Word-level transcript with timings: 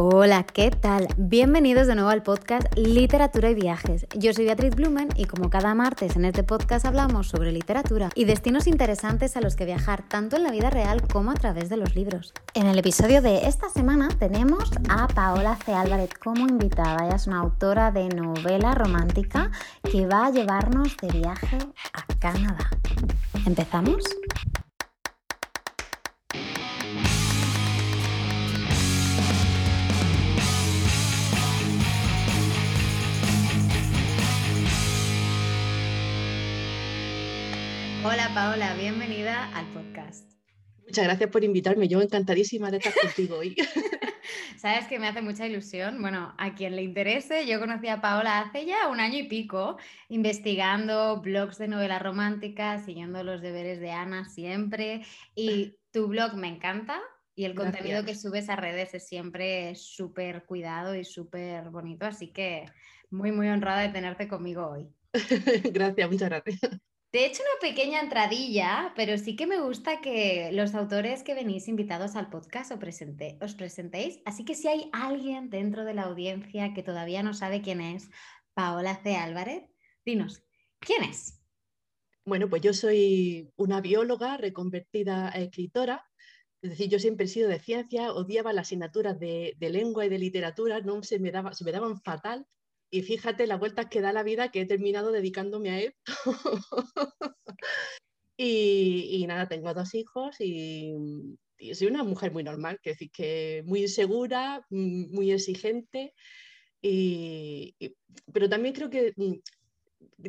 Hola, 0.00 0.44
¿qué 0.44 0.70
tal? 0.70 1.08
Bienvenidos 1.16 1.88
de 1.88 1.96
nuevo 1.96 2.10
al 2.10 2.22
podcast 2.22 2.68
Literatura 2.76 3.50
y 3.50 3.56
Viajes. 3.56 4.06
Yo 4.14 4.32
soy 4.32 4.44
Beatriz 4.44 4.76
Blumen 4.76 5.08
y 5.16 5.24
como 5.24 5.50
cada 5.50 5.74
martes 5.74 6.14
en 6.14 6.24
este 6.24 6.44
podcast 6.44 6.86
hablamos 6.86 7.26
sobre 7.26 7.50
literatura 7.50 8.08
y 8.14 8.24
destinos 8.24 8.68
interesantes 8.68 9.36
a 9.36 9.40
los 9.40 9.56
que 9.56 9.64
viajar 9.64 10.04
tanto 10.06 10.36
en 10.36 10.44
la 10.44 10.52
vida 10.52 10.70
real 10.70 11.02
como 11.08 11.32
a 11.32 11.34
través 11.34 11.68
de 11.68 11.78
los 11.78 11.96
libros. 11.96 12.32
En 12.54 12.68
el 12.68 12.78
episodio 12.78 13.20
de 13.22 13.48
esta 13.48 13.70
semana 13.70 14.06
tenemos 14.20 14.70
a 14.88 15.08
Paola 15.08 15.58
C. 15.66 15.74
Álvarez 15.74 16.10
como 16.14 16.46
invitada. 16.46 17.04
Ella 17.04 17.16
es 17.16 17.26
una 17.26 17.40
autora 17.40 17.90
de 17.90 18.08
novela 18.08 18.76
romántica 18.76 19.50
que 19.82 20.06
va 20.06 20.26
a 20.26 20.30
llevarnos 20.30 20.96
de 20.98 21.08
viaje 21.08 21.58
a 21.92 22.18
Canadá. 22.20 22.70
¿Empezamos? 23.44 24.04
Hola 38.10 38.30
Paola, 38.32 38.74
bienvenida 38.74 39.54
al 39.54 39.66
podcast. 39.66 40.32
Muchas 40.82 41.04
gracias 41.04 41.28
por 41.28 41.44
invitarme. 41.44 41.88
Yo 41.88 42.00
encantadísima 42.00 42.70
de 42.70 42.78
estar 42.78 42.94
contigo 43.02 43.36
hoy. 43.36 43.54
Sabes 44.56 44.86
que 44.86 44.98
me 44.98 45.08
hace 45.08 45.20
mucha 45.20 45.46
ilusión. 45.46 46.00
Bueno, 46.00 46.34
a 46.38 46.54
quien 46.54 46.74
le 46.74 46.82
interese, 46.82 47.46
yo 47.46 47.60
conocí 47.60 47.86
a 47.88 48.00
Paola 48.00 48.40
hace 48.40 48.64
ya 48.64 48.88
un 48.88 48.98
año 48.98 49.18
y 49.18 49.28
pico, 49.28 49.76
investigando 50.08 51.20
blogs 51.20 51.58
de 51.58 51.68
novelas 51.68 52.00
románticas, 52.00 52.86
siguiendo 52.86 53.22
los 53.22 53.42
deberes 53.42 53.78
de 53.78 53.90
Ana 53.90 54.24
siempre. 54.24 55.02
Y 55.34 55.76
tu 55.92 56.06
blog 56.06 56.34
me 56.34 56.48
encanta. 56.48 57.02
Y 57.34 57.44
el 57.44 57.54
contenido 57.54 58.06
que 58.06 58.14
subes 58.14 58.48
a 58.48 58.56
redes 58.56 58.94
es 58.94 59.06
siempre 59.06 59.74
súper 59.74 60.46
cuidado 60.46 60.94
y 60.94 61.04
súper 61.04 61.68
bonito. 61.68 62.06
Así 62.06 62.28
que 62.28 62.64
muy, 63.10 63.32
muy 63.32 63.48
honrada 63.48 63.82
de 63.82 63.90
tenerte 63.90 64.28
conmigo 64.28 64.66
hoy. 64.66 64.88
gracias, 65.74 66.10
muchas 66.10 66.30
gracias. 66.30 66.80
Te 67.10 67.20
he 67.20 67.26
hecho 67.26 67.42
una 67.42 67.70
pequeña 67.70 68.00
entradilla, 68.00 68.92
pero 68.94 69.16
sí 69.16 69.34
que 69.34 69.46
me 69.46 69.60
gusta 69.60 70.02
que 70.02 70.50
los 70.52 70.74
autores 70.74 71.22
que 71.22 71.32
venís 71.32 71.66
invitados 71.66 72.16
al 72.16 72.28
podcast 72.28 72.70
os, 72.70 72.78
os 73.40 73.54
presentéis. 73.54 74.20
Así 74.26 74.44
que 74.44 74.54
si 74.54 74.68
hay 74.68 74.90
alguien 74.92 75.48
dentro 75.48 75.86
de 75.86 75.94
la 75.94 76.02
audiencia 76.02 76.74
que 76.74 76.82
todavía 76.82 77.22
no 77.22 77.32
sabe 77.32 77.62
quién 77.62 77.80
es 77.80 78.10
Paola 78.52 79.00
C. 79.02 79.16
Álvarez, 79.16 79.62
dinos, 80.04 80.42
¿quién 80.80 81.02
es? 81.04 81.40
Bueno, 82.26 82.50
pues 82.50 82.60
yo 82.60 82.74
soy 82.74 83.50
una 83.56 83.80
bióloga 83.80 84.36
reconvertida 84.36 85.30
a 85.30 85.38
escritora. 85.38 86.04
Es 86.60 86.70
decir, 86.72 86.90
yo 86.90 86.98
siempre 86.98 87.24
he 87.24 87.28
sido 87.28 87.48
de 87.48 87.58
ciencia, 87.58 88.12
odiaba 88.12 88.52
las 88.52 88.66
asignaturas 88.66 89.18
de, 89.18 89.56
lengua 89.58 90.04
y 90.04 90.10
de 90.10 90.18
literatura, 90.18 90.80
no 90.80 91.02
se 91.02 91.18
me, 91.18 91.30
daba, 91.30 91.54
se 91.54 91.64
me 91.64 91.72
daban 91.72 91.98
fatal 92.02 92.46
y 92.90 93.02
fíjate 93.02 93.46
las 93.46 93.58
vueltas 93.58 93.86
que 93.86 94.00
da 94.00 94.12
la 94.12 94.22
vida 94.22 94.50
que 94.50 94.62
he 94.62 94.66
terminado 94.66 95.12
dedicándome 95.12 95.70
a 95.70 95.80
esto. 95.80 96.12
y, 98.36 99.24
nada, 99.26 99.48
tengo 99.48 99.74
dos 99.74 99.94
hijos 99.94 100.36
y, 100.40 100.94
soy 101.74 101.88
una 101.88 102.04
mujer 102.04 102.32
muy 102.32 102.44
normal, 102.44 102.78
que 102.82 102.90
decir 102.90 103.10
que 103.10 103.62
muy 103.66 103.82
insegura, 103.82 104.64
mm, 104.70 105.14
muy 105.14 105.32
exigente, 105.32 106.14
y, 106.80 107.74
pero 108.32 108.48
también 108.48 108.74
creo 108.74 108.88
que 108.88 109.12
mm, 109.16 109.34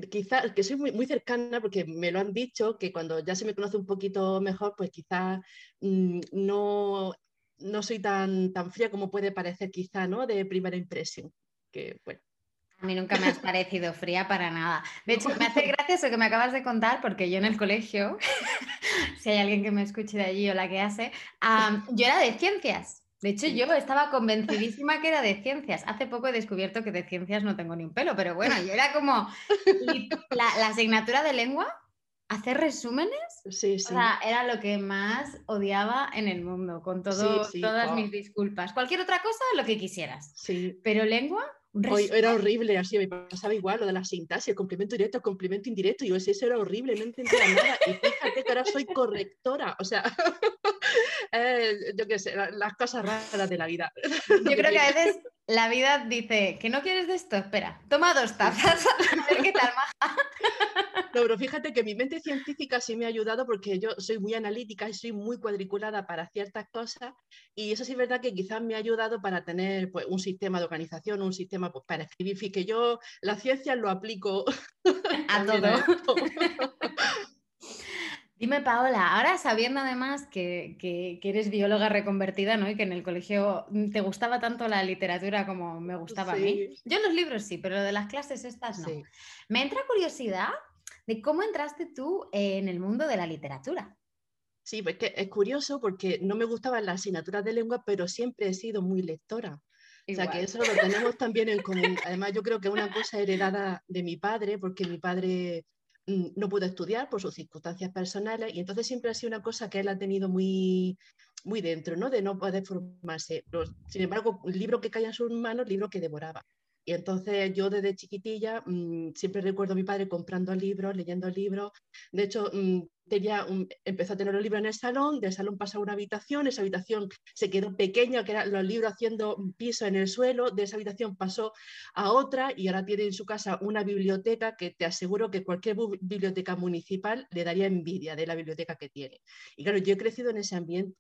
quizás 0.10 0.52
que 0.54 0.64
soy 0.64 0.78
muy, 0.78 1.06
cercana 1.06 1.62
porque 1.62 1.86
me 1.86 2.12
lo 2.12 2.20
han 2.20 2.34
dicho, 2.34 2.78
que 2.78 2.92
cuando 2.92 3.20
ya 3.20 3.36
se 3.36 3.46
me 3.46 3.56
conoce 3.56 3.78
un 3.78 3.86
poquito 3.86 4.42
mejor, 4.42 4.74
pues 4.78 4.90
quizás 4.92 5.40
mm, 5.82 6.20
no, 6.34 7.14
no 7.60 7.84
soy 7.84 8.00
tan, 8.00 8.52
tan 8.54 8.72
fría 8.72 8.92
como 8.92 9.12
puede 9.12 9.32
parecer 9.32 9.72
quizá, 9.72 10.08
¿no? 10.08 10.28
De 10.28 10.46
primera 10.46 10.76
impresión. 10.78 11.32
Que 11.72 12.00
bueno, 12.04 12.22
a 12.82 12.86
mí 12.86 12.96
nunca 12.96 13.18
me 13.18 13.28
has 13.28 13.40
parecido 13.40 13.94
fría 13.94 14.28
para 14.28 14.50
nada. 14.52 14.84
De 15.06 15.16
hecho, 15.16 15.30
me 15.38 15.46
hace 15.46 15.62
gracia 15.68 15.96
eso 15.96 16.10
que 16.10 16.18
me 16.18 16.26
acabas 16.26 16.54
de 16.54 16.64
contar, 16.64 17.02
porque 17.02 17.30
yo 17.30 17.38
en 17.38 17.46
el 17.46 17.58
colegio, 17.58 18.18
si 19.20 19.30
hay 19.30 19.40
alguien 19.40 19.64
que 19.64 19.72
me 19.72 19.84
escuche 19.84 20.18
de 20.18 20.26
allí 20.26 20.50
o 20.50 20.54
la 20.54 20.70
que 20.70 20.82
hace, 20.82 21.12
yo 21.92 22.06
era 22.06 22.20
de 22.20 22.34
ciencias. 22.34 23.04
De 23.22 23.30
hecho, 23.30 23.48
yo 23.48 23.66
estaba 23.74 24.12
convencidísima 24.12 25.02
que 25.02 25.10
era 25.10 25.22
de 25.22 25.42
ciencias. 25.44 25.84
Hace 25.88 26.08
poco 26.08 26.28
he 26.28 26.32
descubierto 26.32 26.84
que 26.84 26.94
de 26.94 27.04
ciencias 27.04 27.44
no 27.44 27.58
tengo 27.58 27.76
ni 27.76 27.84
un 27.84 27.94
pelo, 27.94 28.16
pero 28.16 28.34
bueno, 28.34 28.56
yo 28.62 28.72
era 28.72 28.94
como 28.94 29.28
la, 30.30 30.68
asignatura 30.68 31.22
de 31.22 31.34
lengua, 31.34 31.68
hacer 32.30 32.58
resúmenes. 32.58 33.20
Sí, 33.50 33.78
sí. 33.78 33.86
O 33.88 33.90
sea, 33.90 34.20
era 34.26 34.46
lo 34.46 34.62
que 34.62 34.78
más 34.78 35.38
odiaba 35.48 36.10
en 36.14 36.30
el 36.30 36.46
mundo, 36.46 36.82
con 36.82 37.04
todo, 37.04 37.46
todas 37.60 37.94
mis 37.94 38.10
disculpas. 38.10 38.72
Cualquier 38.72 39.02
otra 39.02 39.22
cosa, 39.22 39.44
lo 39.58 39.66
que 39.66 39.78
quisieras. 39.78 40.32
Sí. 40.36 40.80
Pero 40.82 41.04
lengua, 41.04 41.44
Hoy 41.72 42.10
era 42.12 42.34
horrible, 42.34 42.78
así 42.78 42.98
me 42.98 43.08
pasaba 43.08 43.54
igual 43.54 43.80
lo 43.80 43.86
de 43.86 43.94
la 43.94 44.04
sintaxis, 44.04 44.50
el 44.50 44.56
complemento 44.56 44.96
directo, 44.96 45.20
el 45.20 45.24
complemento 45.24 45.70
indirecto, 45.70 46.04
y 46.04 46.10
yo 46.10 46.16
eso 46.16 46.46
era 46.46 46.58
horrible, 46.58 46.96
no 46.96 47.04
entendía 47.04 47.48
nada. 47.48 47.78
Y 47.86 47.94
fíjate 47.94 48.44
que 48.44 48.50
ahora 48.50 48.66
soy 48.66 48.86
correctora, 48.86 49.76
o 49.80 49.84
sea, 49.84 50.04
eh, 51.32 51.94
yo 51.96 52.08
qué 52.08 52.18
sé, 52.18 52.36
las 52.36 52.74
cosas 52.74 53.06
raras 53.06 53.50
de 53.50 53.58
la 53.58 53.68
vida. 53.68 53.92
Yo 54.44 54.56
creo 54.56 54.72
que 54.72 54.80
a 54.80 54.92
veces 54.92 55.20
la 55.50 55.68
vida 55.68 56.06
dice 56.08 56.60
que 56.62 56.70
no 56.70 56.84
quieres 56.84 57.08
de 57.08 57.16
esto, 57.16 57.36
espera, 57.36 57.82
toma 57.90 58.14
dos 58.14 58.38
tazas, 58.38 58.86
a 58.86 59.34
ver 59.34 59.42
qué 59.42 59.52
tal 59.52 59.72
maja. 59.76 60.16
No, 61.12 61.24
pero 61.24 61.40
fíjate 61.40 61.74
que 61.74 61.84
mi 61.84 61.96
mente 61.96 62.20
científica 62.20 62.80
sí 62.80 62.96
me 62.96 63.06
ha 63.06 63.08
ayudado 63.08 63.44
porque 63.48 63.80
yo 63.80 63.90
soy 63.98 64.20
muy 64.20 64.36
analítica 64.36 64.88
y 64.88 64.94
soy 64.94 65.12
muy 65.12 65.40
cuadriculada 65.40 66.06
para 66.06 66.30
ciertas 66.30 66.68
cosas 66.70 67.16
y 67.56 67.72
eso 67.72 67.84
sí 67.84 67.94
es 67.94 67.98
verdad 67.98 68.22
que 68.22 68.32
quizás 68.32 68.62
me 68.62 68.76
ha 68.76 68.78
ayudado 68.78 69.20
para 69.20 69.44
tener 69.44 69.92
pues, 69.92 70.06
un 70.06 70.20
sistema 70.20 70.60
de 70.60 70.66
organización, 70.66 71.24
un 71.24 71.34
sistema 71.34 71.72
pues, 71.72 71.84
para 71.88 72.04
escribir, 72.04 72.38
y 72.40 72.52
que 72.52 72.64
yo 72.64 73.00
la 73.22 73.36
ciencia 73.38 73.76
lo 73.76 73.90
aplico 73.90 74.46
a 75.30 75.46
todo. 75.46 75.68
Dime, 78.40 78.62
Paola, 78.62 79.18
ahora 79.18 79.38
sabiendo 79.38 79.82
además 79.82 80.26
que, 80.32 80.78
que, 80.80 81.20
eres 81.22 81.50
bióloga 81.50 81.90
reconvertida, 81.90 82.56
¿no? 82.56 82.70
Y 82.70 82.78
que 82.78 82.84
en 82.84 82.94
el 82.94 83.04
colegio 83.04 83.66
te 83.92 84.00
gustaba 84.00 84.40
tanto 84.40 84.66
la 84.70 84.82
literatura 84.82 85.46
como 85.46 85.82
me 85.82 85.98
gustaba 85.98 86.34
a 86.34 86.36
mí. 86.38 86.70
Yo 86.86 87.00
los 87.00 87.14
libros 87.14 87.44
sí, 87.44 87.58
pero 87.58 87.82
de 87.82 87.92
las 87.92 88.08
clases 88.08 88.46
estas 88.46 88.80
no. 88.80 88.88
Me 89.50 89.62
entra 89.62 89.82
curiosidad 89.88 90.48
de 91.06 91.22
cómo 91.22 91.44
entraste 91.44 91.88
tú 91.94 92.30
en 92.32 92.70
el 92.70 92.80
mundo 92.80 93.08
de 93.08 93.18
la 93.18 93.28
literatura. 93.28 93.98
Sí, 94.64 94.84
pues 94.84 94.98
que 94.98 95.14
es 95.18 95.28
curioso 95.28 95.82
porque 95.82 96.20
no 96.22 96.36
me 96.36 96.46
gustaban 96.46 96.86
las 96.86 97.02
asignaturas 97.02 97.44
de 97.44 97.52
lengua, 97.52 97.84
pero 97.86 98.08
siempre 98.08 98.48
he 98.48 98.54
sido 98.54 98.82
muy 98.82 99.02
lectora. 99.02 99.60
O 100.08 100.16
sea, 100.16 100.30
que 100.30 100.44
eso 100.44 100.60
lo 100.60 100.82
tenemos 100.82 101.18
también 101.18 101.50
en 101.50 101.62
común. 101.62 101.98
Además, 102.06 102.32
yo 102.34 102.42
creo 102.42 102.62
que 102.62 102.70
es 102.70 102.74
una 102.74 102.92
cosa 102.92 103.20
heredada 103.20 103.84
de 103.88 104.02
mi 104.02 104.16
padre, 104.16 104.58
porque 104.58 104.86
mi 104.86 104.98
padre 104.98 105.66
mm, 105.66 105.79
no 106.08 106.50
pudo 106.50 106.66
estudiar 106.66 107.10
por 107.10 107.22
sus 107.22 107.36
circunstancias 107.36 107.92
personales 107.92 108.54
y 108.54 108.60
entonces 108.60 108.88
siempre 108.88 109.12
ha 109.12 109.14
sido 109.14 109.30
una 109.30 109.44
cosa 109.44 109.70
que 109.70 109.80
él 109.80 109.88
ha 109.88 109.98
tenido 109.98 110.28
muy, 110.30 110.98
muy 111.44 111.62
dentro, 111.62 111.96
¿no? 111.96 112.10
De 112.10 112.22
no 112.22 112.38
poder 112.38 112.66
formarse. 112.66 113.44
sin 113.88 114.02
embargo, 114.02 114.42
libro 114.46 114.82
que 114.82 114.90
caía 114.90 115.08
en 115.08 115.14
sus 115.14 115.32
manos, 115.32 115.68
libro 115.68 115.90
que 115.90 116.00
devoraba. 116.00 116.44
Y 116.90 116.94
entonces 116.94 117.54
yo 117.54 117.70
desde 117.70 117.96
chiquitilla 117.96 118.64
mm, 118.66 119.12
siempre 119.14 119.42
recuerdo 119.42 119.74
a 119.74 119.76
mi 119.76 119.84
padre 119.84 120.10
comprando 120.10 120.56
libros, 120.56 120.98
leyendo 120.98 121.30
libros. 121.30 121.72
De 122.12 122.24
hecho, 122.24 122.50
mm, 122.52 122.82
tenía 123.08 123.46
empezó 123.86 124.14
a 124.14 124.18
tener 124.18 124.34
los 124.34 124.42
libros 124.42 124.60
en 124.62 124.66
el 124.66 124.74
salón, 124.74 125.20
del 125.20 125.32
salón 125.32 125.56
pasó 125.56 125.78
a 125.78 125.82
una 125.82 125.94
habitación, 125.94 126.48
esa 126.48 126.62
habitación 126.62 127.08
se 127.36 127.52
quedó 127.52 127.78
pequeña, 127.78 128.24
que 128.24 128.32
eran 128.32 128.52
los 128.52 128.64
libros 128.64 128.92
haciendo 128.92 129.38
piso 129.56 129.86
en 129.86 129.98
el 129.98 130.08
suelo, 130.08 130.50
de 130.50 130.64
esa 130.64 130.78
habitación 130.78 131.16
pasó 131.16 131.54
a 131.94 132.12
otra 132.12 132.54
y 132.58 132.68
ahora 132.68 132.84
tiene 132.84 133.04
en 133.04 133.14
su 133.14 133.24
casa 133.24 133.60
una 133.62 133.84
biblioteca 133.84 134.56
que 134.56 134.72
te 134.72 134.86
aseguro 134.86 135.30
que 135.30 135.44
cualquier 135.44 135.78
biblioteca 136.02 136.56
municipal 136.56 137.28
le 137.30 137.44
daría 137.44 137.68
envidia 137.68 138.16
de 138.16 138.26
la 138.26 138.34
biblioteca 138.34 138.78
que 138.78 138.90
tiene. 138.90 139.22
Y 139.56 139.64
claro, 139.64 139.78
yo 139.78 139.94
he 139.94 139.98
crecido 139.98 140.32
en 140.32 140.38
ese 140.38 140.56
ambiente 140.56 140.98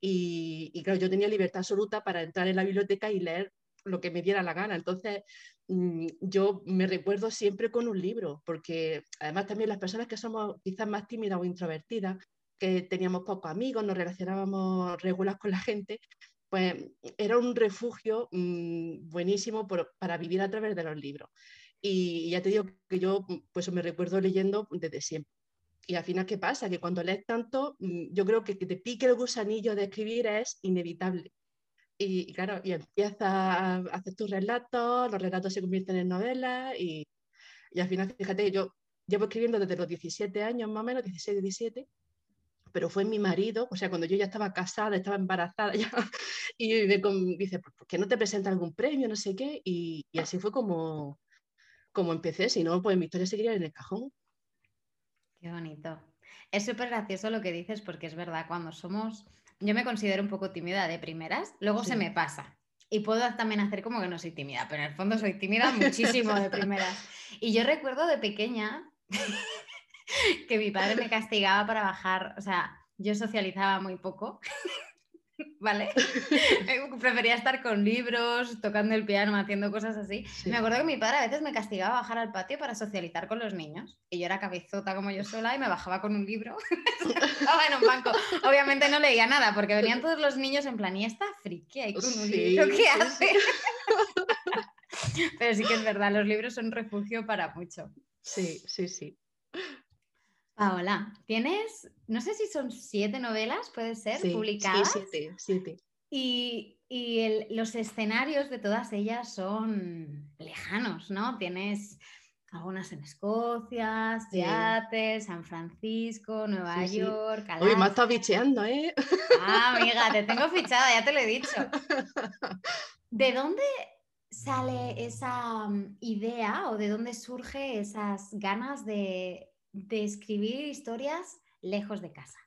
y, 0.00 0.70
y 0.72 0.82
claro, 0.82 0.98
yo 0.98 1.10
tenía 1.10 1.28
libertad 1.28 1.58
absoluta 1.58 2.02
para 2.02 2.22
entrar 2.22 2.48
en 2.48 2.56
la 2.56 2.64
biblioteca 2.64 3.12
y 3.12 3.20
leer 3.20 3.52
lo 3.86 4.00
que 4.00 4.10
me 4.10 4.22
diera 4.22 4.42
la 4.42 4.54
gana. 4.54 4.74
Entonces, 4.76 5.22
mm, 5.68 6.06
yo 6.20 6.62
me 6.66 6.86
recuerdo 6.86 7.30
siempre 7.30 7.70
con 7.70 7.88
un 7.88 8.00
libro, 8.00 8.42
porque 8.44 9.02
además 9.20 9.46
también 9.46 9.68
las 9.68 9.78
personas 9.78 10.06
que 10.06 10.16
somos 10.16 10.56
quizás 10.62 10.88
más 10.88 11.06
tímidas 11.06 11.40
o 11.40 11.44
introvertidas, 11.44 12.18
que 12.58 12.82
teníamos 12.82 13.22
pocos 13.24 13.50
amigos, 13.50 13.84
nos 13.84 13.96
relacionábamos 13.96 15.00
regular 15.02 15.38
con 15.38 15.50
la 15.50 15.58
gente, 15.58 16.00
pues 16.48 16.74
era 17.18 17.38
un 17.38 17.54
refugio 17.54 18.28
mm, 18.32 19.08
buenísimo 19.08 19.66
para 19.98 20.16
vivir 20.18 20.40
a 20.40 20.50
través 20.50 20.74
de 20.76 20.84
los 20.84 20.96
libros. 20.96 21.28
Y 21.80 22.30
ya 22.30 22.42
te 22.42 22.50
digo 22.50 22.64
que 22.88 22.98
yo 22.98 23.26
pues 23.52 23.70
me 23.72 23.82
recuerdo 23.82 24.20
leyendo 24.20 24.66
desde 24.70 25.00
siempre. 25.00 25.30
Y 25.86 25.94
al 25.94 26.04
final, 26.04 26.26
¿qué 26.26 26.38
pasa? 26.38 26.68
Que 26.68 26.80
cuando 26.80 27.02
lees 27.02 27.24
tanto, 27.26 27.76
mm, 27.78 28.12
yo 28.12 28.24
creo 28.24 28.42
que 28.44 28.58
que 28.58 28.66
te 28.66 28.76
pique 28.76 29.06
el 29.06 29.14
gusanillo 29.14 29.74
de 29.74 29.84
escribir 29.84 30.26
es 30.26 30.58
inevitable. 30.62 31.32
Y, 31.98 32.32
claro, 32.34 32.60
y 32.62 32.72
empiezas 32.72 33.20
a 33.22 33.76
hacer 33.76 34.14
tus 34.14 34.30
relatos, 34.30 35.10
los 35.10 35.22
relatos 35.22 35.52
se 35.52 35.62
convierten 35.62 35.96
en 35.96 36.08
novelas 36.08 36.74
y, 36.78 37.06
y 37.70 37.80
al 37.80 37.88
final, 37.88 38.14
fíjate, 38.18 38.50
yo 38.50 38.74
llevo 39.06 39.24
escribiendo 39.24 39.58
desde 39.58 39.76
los 39.76 39.88
17 39.88 40.42
años, 40.42 40.68
más 40.70 40.82
o 40.82 40.84
menos, 40.84 41.04
16, 41.04 41.40
17, 41.40 41.88
pero 42.72 42.90
fue 42.90 43.04
mi 43.04 43.18
marido, 43.18 43.68
o 43.70 43.76
sea, 43.76 43.88
cuando 43.88 44.06
yo 44.06 44.16
ya 44.16 44.26
estaba 44.26 44.52
casada, 44.52 44.96
estaba 44.96 45.16
embarazada 45.16 45.72
ya, 45.74 45.90
y 46.58 46.86
me 46.86 46.98
dice, 47.38 47.58
¿por 47.58 47.86
qué 47.86 47.98
no 47.98 48.08
te 48.08 48.18
presenta 48.18 48.50
algún 48.50 48.74
premio? 48.74 49.08
No 49.08 49.16
sé 49.16 49.34
qué, 49.34 49.60
y, 49.64 50.04
así 50.18 50.38
fue 50.38 50.52
como, 50.52 51.18
como 51.92 52.12
empecé, 52.12 52.48
si 52.48 52.64
no, 52.64 52.82
pues 52.82 52.96
mi 52.96 53.06
historia 53.06 53.26
seguiría 53.26 53.54
en 53.54 53.62
el 53.62 53.72
cajón. 53.72 54.12
Qué 55.40 55.50
bonito. 55.50 56.00
Es 56.50 56.66
súper 56.66 56.88
gracioso 56.88 57.30
lo 57.30 57.40
que 57.40 57.52
dices 57.52 57.80
porque 57.80 58.06
es 58.06 58.14
verdad, 58.14 58.46
cuando 58.48 58.72
somos, 58.72 59.24
yo 59.60 59.74
me 59.74 59.84
considero 59.84 60.22
un 60.22 60.28
poco 60.28 60.50
tímida 60.50 60.88
de 60.88 60.98
primeras, 60.98 61.54
luego 61.60 61.84
se 61.84 61.96
me 61.96 62.10
pasa. 62.10 62.56
Y 62.88 63.00
puedo 63.00 63.34
también 63.34 63.60
hacer 63.60 63.82
como 63.82 64.00
que 64.00 64.08
no 64.08 64.18
soy 64.18 64.30
tímida, 64.30 64.66
pero 64.68 64.82
en 64.82 64.90
el 64.90 64.94
fondo 64.94 65.18
soy 65.18 65.38
tímida 65.38 65.72
muchísimo 65.72 66.34
de 66.34 66.50
primeras. 66.50 67.08
Y 67.38 67.52
yo 67.52 67.64
recuerdo 67.64 68.06
de 68.06 68.16
pequeña 68.16 68.90
que 70.48 70.58
mi 70.58 70.70
padre 70.70 70.96
me 70.96 71.10
castigaba 71.10 71.66
para 71.66 71.82
bajar, 71.82 72.34
o 72.38 72.40
sea, 72.40 72.78
yo 72.96 73.14
socializaba 73.14 73.80
muy 73.80 73.96
poco. 73.96 74.40
¿Vale? 75.66 75.90
Prefería 77.00 77.34
estar 77.34 77.60
con 77.60 77.84
libros, 77.84 78.60
tocando 78.60 78.94
el 78.94 79.04
piano, 79.04 79.36
haciendo 79.36 79.72
cosas 79.72 79.96
así. 79.96 80.24
Me 80.44 80.56
acuerdo 80.56 80.78
que 80.78 80.84
mi 80.84 80.96
padre 80.96 81.18
a 81.18 81.26
veces 81.26 81.42
me 81.42 81.52
castigaba 81.52 81.98
a 81.98 82.02
bajar 82.02 82.18
al 82.18 82.30
patio 82.30 82.56
para 82.56 82.76
socializar 82.76 83.26
con 83.26 83.40
los 83.40 83.52
niños. 83.52 83.98
Y 84.08 84.20
yo 84.20 84.26
era 84.26 84.38
cabezota 84.38 84.94
como 84.94 85.10
yo 85.10 85.24
sola 85.24 85.56
y 85.56 85.58
me 85.58 85.68
bajaba 85.68 86.00
con 86.00 86.14
un 86.14 86.24
libro. 86.24 86.56
Estaba 87.40 87.66
en 87.66 87.74
un 87.74 87.86
banco. 87.86 88.12
Obviamente 88.44 88.88
no 88.88 89.00
leía 89.00 89.26
nada 89.26 89.52
porque 89.54 89.74
venían 89.74 90.00
todos 90.00 90.20
los 90.20 90.36
niños 90.36 90.66
en 90.66 90.76
plan, 90.76 90.96
¿y 90.96 91.04
esta 91.04 91.26
friki 91.42 91.80
ahí 91.80 91.94
con 91.94 92.04
un 92.04 92.30
libro? 92.30 92.76
¿Qué 92.76 92.88
hace? 92.88 93.34
Pero 95.38 95.54
sí 95.54 95.64
que 95.64 95.74
es 95.74 95.82
verdad, 95.82 96.12
los 96.12 96.26
libros 96.26 96.54
son 96.54 96.70
refugio 96.70 97.26
para 97.26 97.52
mucho. 97.54 97.90
Sí, 98.22 98.62
sí, 98.66 98.88
sí. 98.88 99.18
Paola, 100.56 101.12
tienes, 101.26 101.90
no 102.06 102.22
sé 102.22 102.32
si 102.32 102.46
son 102.46 102.70
siete 102.70 103.20
novelas, 103.20 103.70
puede 103.74 103.94
ser, 103.94 104.20
publicadas. 104.32 104.90
Sí, 104.90 105.00
siete, 105.10 105.34
siete. 105.36 105.76
Y, 106.10 106.72
los 107.50 107.74
escenarios 107.74 108.48
de 108.48 108.58
todas 108.58 108.92
ellas 108.92 109.34
son 109.34 110.32
lejanos, 110.38 111.10
¿no? 111.10 111.36
Tienes 111.36 111.98
algunas 112.52 112.90
en 112.92 113.02
Escocia, 113.02 114.18
Seattle, 114.30 115.20
San 115.20 115.44
Francisco, 115.44 116.46
Nueva 116.46 116.86
York. 116.86 117.46
Uy, 117.60 117.76
me 117.76 117.86
estado 117.86 118.08
bicheando, 118.08 118.64
¿eh? 118.64 118.94
Ah, 119.40 119.76
amiga, 119.76 120.10
te 120.12 120.22
tengo 120.22 120.48
fichada, 120.48 120.98
ya 120.98 121.04
te 121.04 121.12
lo 121.12 121.18
he 121.18 121.26
dicho. 121.26 121.48
¿De 123.10 123.32
dónde 123.32 123.62
sale 124.30 125.04
esa 125.04 125.68
mm, 125.68 125.98
idea 126.00 126.70
o 126.70 126.76
de 126.76 126.88
dónde 126.88 127.14
surge 127.14 127.78
esas 127.80 128.30
ganas 128.32 128.86
de 128.86 129.50
de 129.76 130.04
escribir 130.04 130.66
historias 130.68 131.38
lejos 131.60 132.00
de 132.00 132.12
casa? 132.12 132.38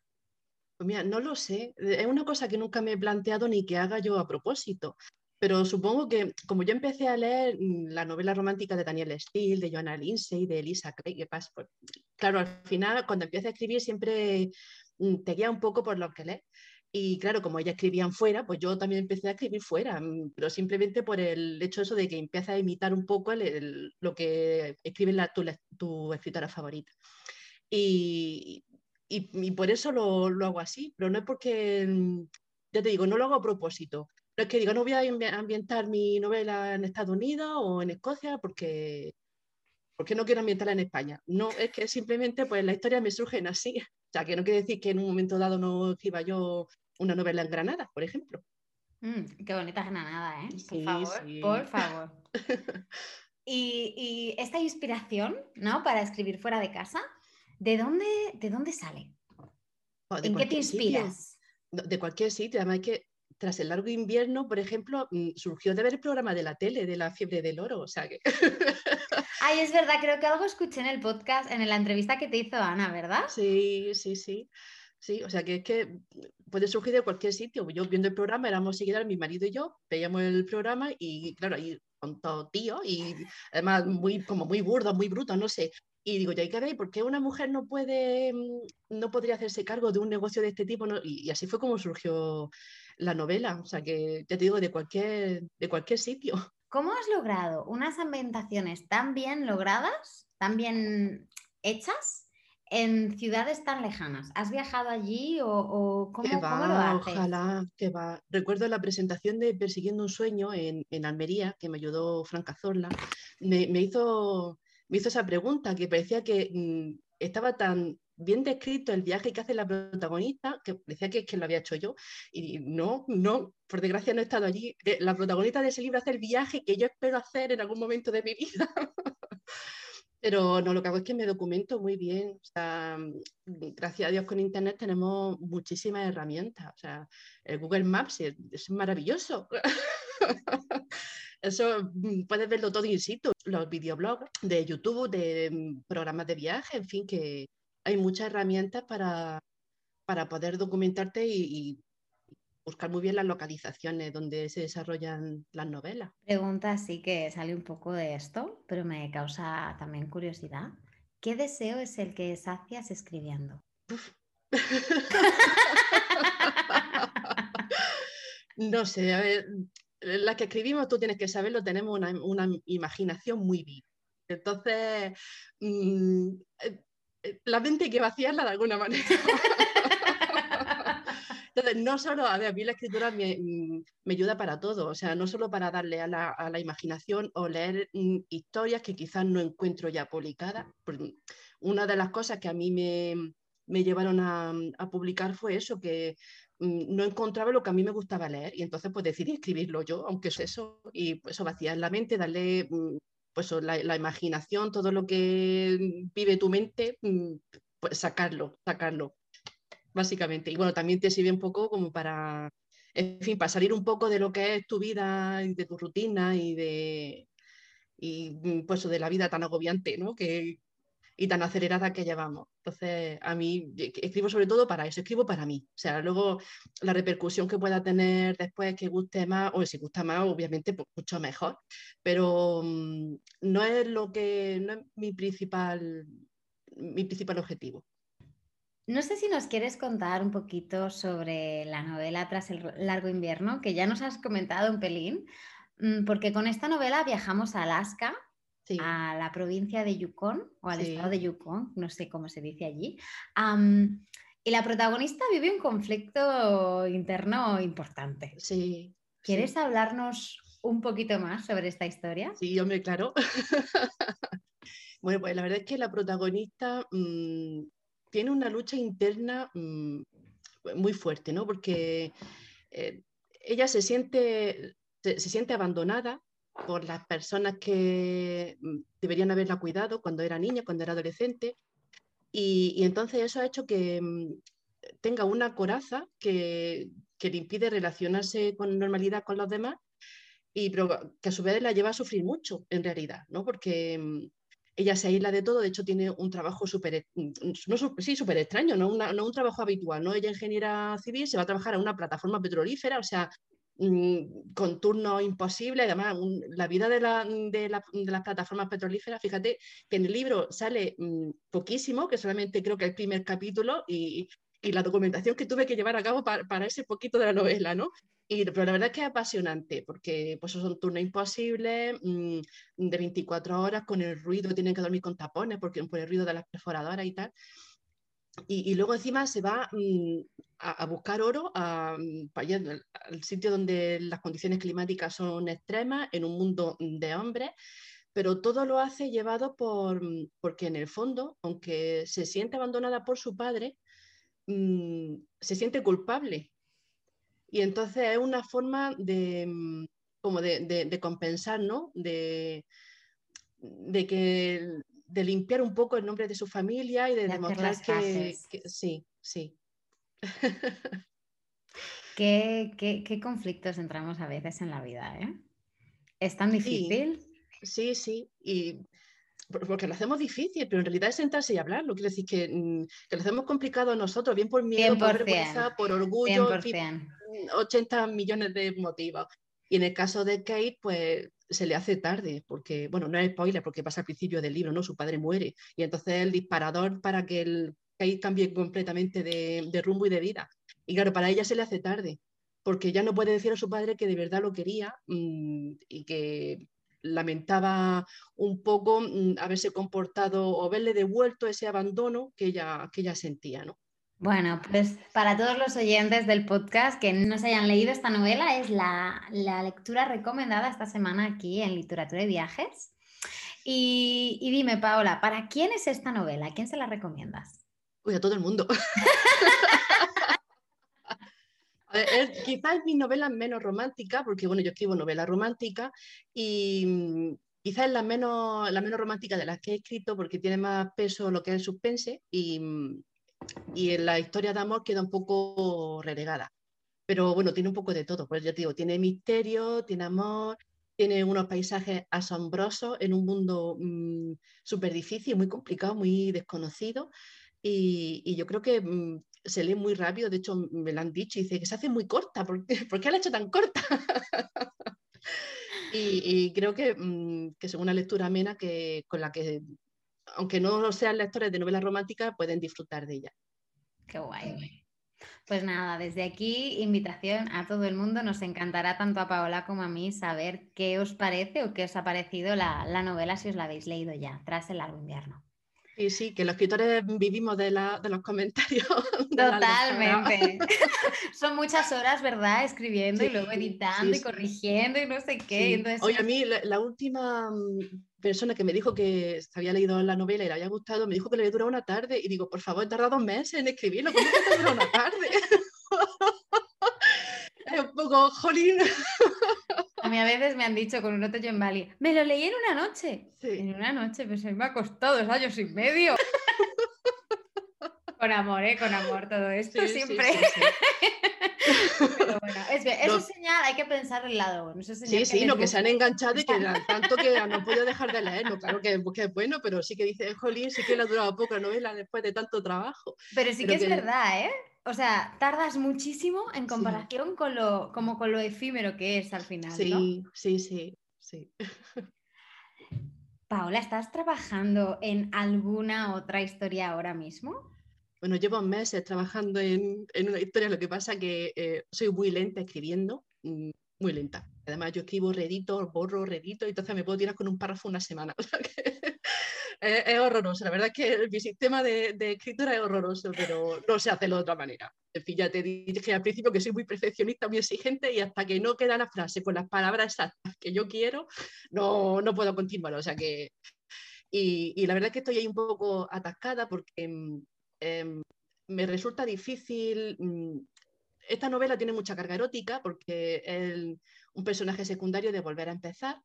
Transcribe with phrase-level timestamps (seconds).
[0.77, 1.73] Pues mira, no lo sé.
[1.77, 4.95] Es una cosa que nunca me he planteado ni que haga yo a propósito.
[5.37, 9.61] Pero supongo que como yo empecé a leer mm, la novela romántica de Daniel Steele,
[9.61, 11.51] de Joanna Lindsay, de Elisa Craig, pues,
[12.17, 14.49] claro, al final cuando empiezo a escribir siempre
[14.97, 16.41] mm, te guía un poco por lo que lees.
[16.91, 20.49] Y claro, como ella escribían fuera, pues yo también empecé a escribir fuera, mm, pero
[20.49, 25.13] simplemente por el hecho eso de que empieza a imitar un poco lo que escribe
[25.13, 25.43] la, tu,
[25.77, 26.91] tu, escritora favorita.
[27.69, 28.63] Y,
[29.07, 32.23] y, por eso lo, lo, hago así, pero no es porque, mm,
[32.73, 34.07] ya te digo, no lo hago a propósito.
[34.37, 35.01] No es que digo, no voy a
[35.37, 39.13] ambientar mi novela en Estados Unidos o en Escocia porque,
[39.99, 41.21] porque no quiero ambientarla en España.
[41.27, 43.75] No, es que simplemente pues las historias me surgen así.
[44.09, 46.67] O sea, que no quiere decir que en un momento dado no escriba yo
[46.97, 48.41] una novela en Granada, por ejemplo.
[49.01, 50.49] Mm, qué bonita Granada, ¿eh?
[50.67, 52.11] Por favor, por favor.
[53.45, 55.83] y, y, esta inspiración, ¿no?
[55.83, 56.99] Para escribir fuera de casa,
[57.59, 59.13] ¿de dónde, de dónde sale?
[60.23, 61.37] ¿En qué te inspiras?
[61.71, 63.05] De cualquier sitio, además que
[63.39, 66.85] tras el largo invierno, por ejemplo, mm, surgió de ver el programa de la tele
[66.85, 68.19] de la fiebre del oro, o sea que...
[69.41, 72.37] Ay, es verdad, creo que algo escuché en el podcast, en la entrevista que te
[72.37, 73.23] hizo Ana, ¿verdad?
[73.29, 74.49] Sí, sí, sí.
[75.01, 75.99] Sí, o sea que es que
[76.51, 77.65] puede surgir de cualquier sitio.
[77.69, 81.55] Yo viendo el programa, éramos seguidores, mi marido y yo, veíamos el programa y claro,
[81.55, 83.15] ahí con todo tío y
[83.51, 85.71] además muy, como muy burdo, muy bruto, no sé.
[86.03, 89.35] Y digo, ya hay que ver, ¿por qué una mujer no puede, mm, no podría
[89.35, 90.85] hacerse cargo de un negocio de este tipo?
[91.03, 92.49] Y, así fue como surgió
[92.99, 93.59] la novela.
[93.61, 96.33] O sea que ya te digo, de cualquier, de cualquier sitio.
[96.69, 101.27] ¿Cómo has logrado unas ambientaciones tan bien logradas, tan bien
[101.63, 102.29] hechas,
[102.69, 104.29] en ciudades tan lejanas.
[104.35, 107.13] ¿Has viajado allí o, cómo, lo haces?
[107.13, 108.21] Ojalá, que va.
[108.29, 112.89] Recuerdo la presentación de Persiguiendo un sueño en, Almería, que me ayudó Franca Zorla.
[113.39, 119.01] Me, hizo, me hizo esa pregunta que parecía que mm, estaba tan bien descrito el
[119.01, 121.95] viaje que hace la protagonista, que parecía que, que lo había hecho yo.
[122.31, 124.75] Y no, no, por desgracia no he estado allí.
[124.85, 127.79] Eh, la protagonista de ese libro hace el viaje que yo espero hacer en algún
[127.79, 128.69] momento de mi vida.
[130.21, 132.39] Pero no, lo que hago es que me documento muy bien.
[133.45, 136.73] Gracias a Dios con Internet tenemos muchísimas herramientas.
[136.75, 137.07] O sea,
[137.45, 139.47] el Google Maps es, maravilloso.
[141.41, 143.31] Eso mm, puedes verlo todo in situ.
[143.45, 147.47] Los videoblogs de YouTube, de mm, programas de viaje, en fin, que
[147.89, 149.39] hay muchas herramientas para,
[150.05, 151.83] para poder documentarte y
[152.69, 156.11] buscar muy bien las localizaciones donde se desarrollan las novelas.
[156.23, 160.69] Pregunta sí que sale un poco de esto, pero me causa también curiosidad.
[161.19, 163.63] ¿Qué deseo es el que sacias escribiendo?
[168.57, 169.47] no sé, a ver,
[170.01, 173.87] las que escribimos, tú tienes que saberlo, tenemos una, imaginación muy viva.
[174.27, 175.13] Entonces,
[175.59, 176.83] mm, eh,
[177.45, 179.03] la mente hay que vaciarla de alguna manera.
[181.55, 184.95] Entonces, no solo, a ver, a mí la escritura mm, me, ayuda para todo, o
[184.95, 189.39] sea, no solo para darle a la, imaginación o leer mm, historias que quizás no
[189.39, 190.67] encuentro ya publicadas.
[191.59, 194.53] Una de las cosas que a mí me, llevaron a,
[194.91, 196.15] publicar fue eso, que
[196.59, 199.81] mm, no encontraba lo que a mí me gustaba leer y entonces pues decidí escribirlo
[199.81, 202.69] yo, aunque es eso, y pues eso vaciar la mente, darle
[203.33, 205.77] pues la, la, imaginación, todo lo que
[206.15, 206.97] vive tu mente,
[207.79, 209.15] pues sacarlo, sacarlo.
[209.93, 210.51] básicamente.
[210.51, 212.51] Y bueno, también te sirve un poco como para,
[212.93, 215.77] en fin, para salir un poco de lo que es tu vida y de tu
[215.77, 217.29] rutina y de,
[217.97, 220.15] y mm, pues de la vida tan agobiante, ¿no?
[220.15, 220.59] Que,
[221.21, 222.47] y tan acelerada que llevamos.
[222.63, 225.67] Entonces, a mí escribo sobre todo para eso, escribo para mí.
[225.67, 226.39] O sea, luego
[226.79, 230.87] la repercusión que pueda tener después que guste más, o si gusta más, obviamente, pues
[230.95, 231.59] mucho mejor.
[232.01, 236.07] Pero mm, no es lo que, no es mi principal,
[236.77, 237.83] mi principal objetivo.
[238.87, 243.59] No sé si nos quieres contar un poquito sobre la novela Tras el largo invierno,
[243.59, 245.25] que ya nos has comentado un pelín,
[245.79, 248.15] mm, porque con esta novela viajamos a Alaska
[248.77, 252.65] a la provincia de Yukon o al estado de Yukon, no sé cómo se dice
[252.65, 252.97] allí.
[254.43, 258.35] y la protagonista vive un conflicto interno importante.
[258.37, 258.95] Sí.
[259.21, 262.33] ¿Quieres hablarnos un poquito más sobre esta historia?
[262.39, 263.13] Sí, hombre, claro.
[265.01, 267.63] bueno, pues la verdad es que la protagonista mm,
[268.09, 270.01] tiene una lucha interna mm,
[270.75, 271.45] muy fuerte, ¿no?
[271.45, 272.13] Porque
[272.71, 273.01] eh,
[273.41, 276.21] ella se siente, se siente abandonada
[276.65, 281.57] por las personas que mm, deberían haberla cuidado cuando era niña, cuando era adolescente.
[282.31, 284.33] Y, entonces eso ha hecho que mm,
[285.01, 286.89] tenga una coraza que,
[287.21, 289.75] le impide relacionarse con normalidad con los demás
[290.53, 293.43] y que a su vez la lleva a sufrir mucho en realidad, ¿no?
[293.43, 294.27] Porque mm,
[294.79, 298.77] ella se aísla de todo, de hecho tiene un trabajo súper, no, sí, súper extraño,
[298.77, 300.13] no, no, un trabajo habitual, ¿no?
[300.13, 303.29] Ella ingeniera civil se va a trabajar en una plataforma petrolífera, o sea,
[304.53, 305.85] con turnos imposibles.
[305.85, 306.17] Además,
[306.49, 309.57] la vida de, las plataformas petrolíferas, fíjate
[309.89, 314.27] que en el libro sale mm, poquísimo, que solamente creo que el primer capítulo y,
[314.61, 317.91] la documentación que tuve que llevar a cabo para, ese poquito de la novela, ¿no?
[318.27, 322.41] Y, pero la verdad es que es apasionante, porque pues, son turnos imposibles, mm,
[322.75, 326.25] de 24 horas, con el ruido, tienen que dormir con tapones porque, por el ruido
[326.25, 327.31] de las perforadoras y tal.
[328.47, 330.19] Y, luego encima se va mm,
[330.59, 336.77] a, buscar oro mm, al sitio donde las condiciones climáticas son extremas, en un mundo
[336.79, 337.51] de hombres,
[338.13, 343.03] pero todo lo hace llevado por, mm, porque en el fondo, aunque se siente abandonada
[343.03, 343.77] por su padre,
[344.47, 346.51] se siente culpable.
[347.51, 349.47] Y entonces es una forma de,
[350.21, 351.91] como de, compensar, ¿no?
[351.93, 352.65] De,
[353.59, 358.35] de que de limpiar un poco el nombre de su familia y de, demostrar que,
[358.65, 359.57] sí, sí.
[362.15, 365.17] ¿Qué, conflictos entramos a veces en la vida?
[365.19, 365.33] ¿eh?
[366.19, 367.25] ¿Es tan difícil?
[367.61, 368.79] Sí, sí, y
[369.49, 371.95] porque lo hacemos difícil, pero en realidad es sentarse y hablarlo.
[371.95, 375.91] Quiero decir que, mm, que lo hacemos complicado nosotros, bien por miedo, por vergüenza, por
[375.91, 376.49] orgullo,
[377.55, 379.25] 80 millones de motivos.
[379.67, 383.31] Y en el caso de Kate, pues se le hace tarde, porque, bueno, no es
[383.31, 384.83] spoiler, porque pasa al principio del libro, ¿no?
[384.83, 385.55] Su padre muere.
[385.75, 390.49] Y entonces el disparador para que Kate cambie completamente de, rumbo y de vida.
[390.85, 392.19] Y claro, para ella se le hace tarde,
[392.63, 396.05] porque ya no puede decir a su padre que de verdad lo quería mm, y
[396.05, 396.67] que
[397.01, 403.15] lamentaba un poco mm, haberse comportado o haberle devuelto ese abandono que ella, que ella
[403.15, 403.77] sentía, ¿no?
[404.21, 408.57] Bueno, pues para todos los oyentes del podcast que no se hayan leído esta novela,
[408.57, 412.91] es la, lectura recomendada esta semana aquí en Literatura y Viajes.
[413.63, 416.47] Y, dime, Paola, ¿para quién es esta novela?
[416.47, 417.65] ¿A quién se la recomiendas?
[418.01, 418.67] Pues a todo el mundo.
[422.45, 425.93] quizás es mi novela menos romántica, porque bueno, yo escribo novela romántica
[426.33, 430.57] y quizás es la menos, la menos romántica de las que he escrito porque tiene
[430.57, 432.59] más peso lo que es el suspense y,
[433.75, 436.51] y en la historia de amor queda un poco relegada.
[437.05, 440.57] Pero bueno, tiene un poco de todo, pues yo te digo, tiene misterio, tiene amor,
[440.95, 447.09] tiene unos paisajes asombrosos en un mundo mm, súper difícil, muy complicado, muy desconocido.
[447.61, 451.39] Y, yo creo que mm, se lee muy rápido, de hecho me lo han dicho,
[451.39, 453.49] y dice que se hace muy corta, ¿por qué, ¿por qué la ha hecho tan
[453.49, 453.81] corta?
[455.93, 459.61] y, creo que, mm, que es una lectura amena que, con la que
[460.35, 463.33] aunque no sean lectores de novelas románticas, pueden disfrutar de ella.
[464.07, 464.83] Qué guay.
[465.45, 468.23] Pues nada, desde aquí invitación a todo el mundo.
[468.23, 471.95] Nos encantará tanto a Paola como a mí saber qué os parece o qué os
[471.95, 475.43] ha parecido la, la novela si os la habéis leído ya, tras el largo invierno.
[475.99, 478.87] Sí, sí, que los escritores vivimos de, los comentarios.
[479.35, 480.57] Totalmente.
[481.37, 482.63] Son muchas horas, ¿verdad?
[482.63, 485.83] Escribiendo y luego editando y corrigiendo y no sé qué.
[485.99, 490.15] Oye, a mí la, última mm, persona que me dijo que se había leído la
[490.15, 492.49] novela y le había gustado, me dijo que le había durado una tarde y digo,
[492.49, 495.27] por favor, he tardado dos meses en escribirlo, ¿cómo que te dura una tarde?
[497.73, 498.77] es un poco, jolín.
[500.09, 502.45] A mí a veces me han dicho con un otro en Bali, me lo leí
[502.45, 503.27] en una noche.
[503.43, 506.15] En una noche, pues me ha costado dos años y medio.
[508.19, 508.75] Con amor, ¿eh?
[508.75, 510.25] Con amor todo esto siempre.
[512.17, 514.81] Pero bueno, es eso es señal, hay que pensar el lado bueno.
[514.81, 516.55] sí, sí, lo que se han enganchado y que
[516.87, 518.57] tanto que no puedo dejar de leerlo.
[518.57, 521.53] Claro que, es bueno, pero sí que dice, jolín, sí que le ha durado poco
[521.53, 523.15] la novela después de tanto trabajo.
[523.35, 524.51] Pero sí que es verdad, ¿eh?
[524.85, 529.43] O sea, tardas muchísimo en comparación con lo, como con lo efímero que es al
[529.43, 529.71] final.
[529.71, 531.51] Sí, sí, sí, sí.
[533.47, 537.75] Paola, ¿estás trabajando en alguna otra historia ahora mismo?
[538.21, 542.61] Bueno, llevo meses trabajando en, una historia, lo que pasa que eh, soy muy lenta
[542.61, 544.47] escribiendo, mm, muy lenta.
[544.65, 547.99] Además, yo escribo redito, borro redito, y entonces me puedo tirar con un párrafo una
[547.99, 548.35] semana.
[549.81, 550.65] es, horroroso.
[550.65, 554.33] La verdad es que mi sistema de, escritura es horroroso, pero no se hace de
[554.33, 554.93] otra manera.
[555.13, 558.45] En fin, ya te dije al principio que soy muy perfeccionista, muy exigente, y hasta
[558.45, 561.27] que no queda la frase con las palabras exactas que yo quiero,
[561.71, 562.93] no, no puedo continuar.
[562.93, 563.51] O sea que.
[564.31, 566.91] Y, y la verdad es que estoy ahí un poco atascada porque
[567.79, 568.21] em,
[568.67, 570.15] me resulta difícil.
[570.19, 570.59] Mm,
[571.27, 573.97] esta novela tiene mucha carga erótica porque es
[574.33, 576.19] un personaje secundario de volver a empezar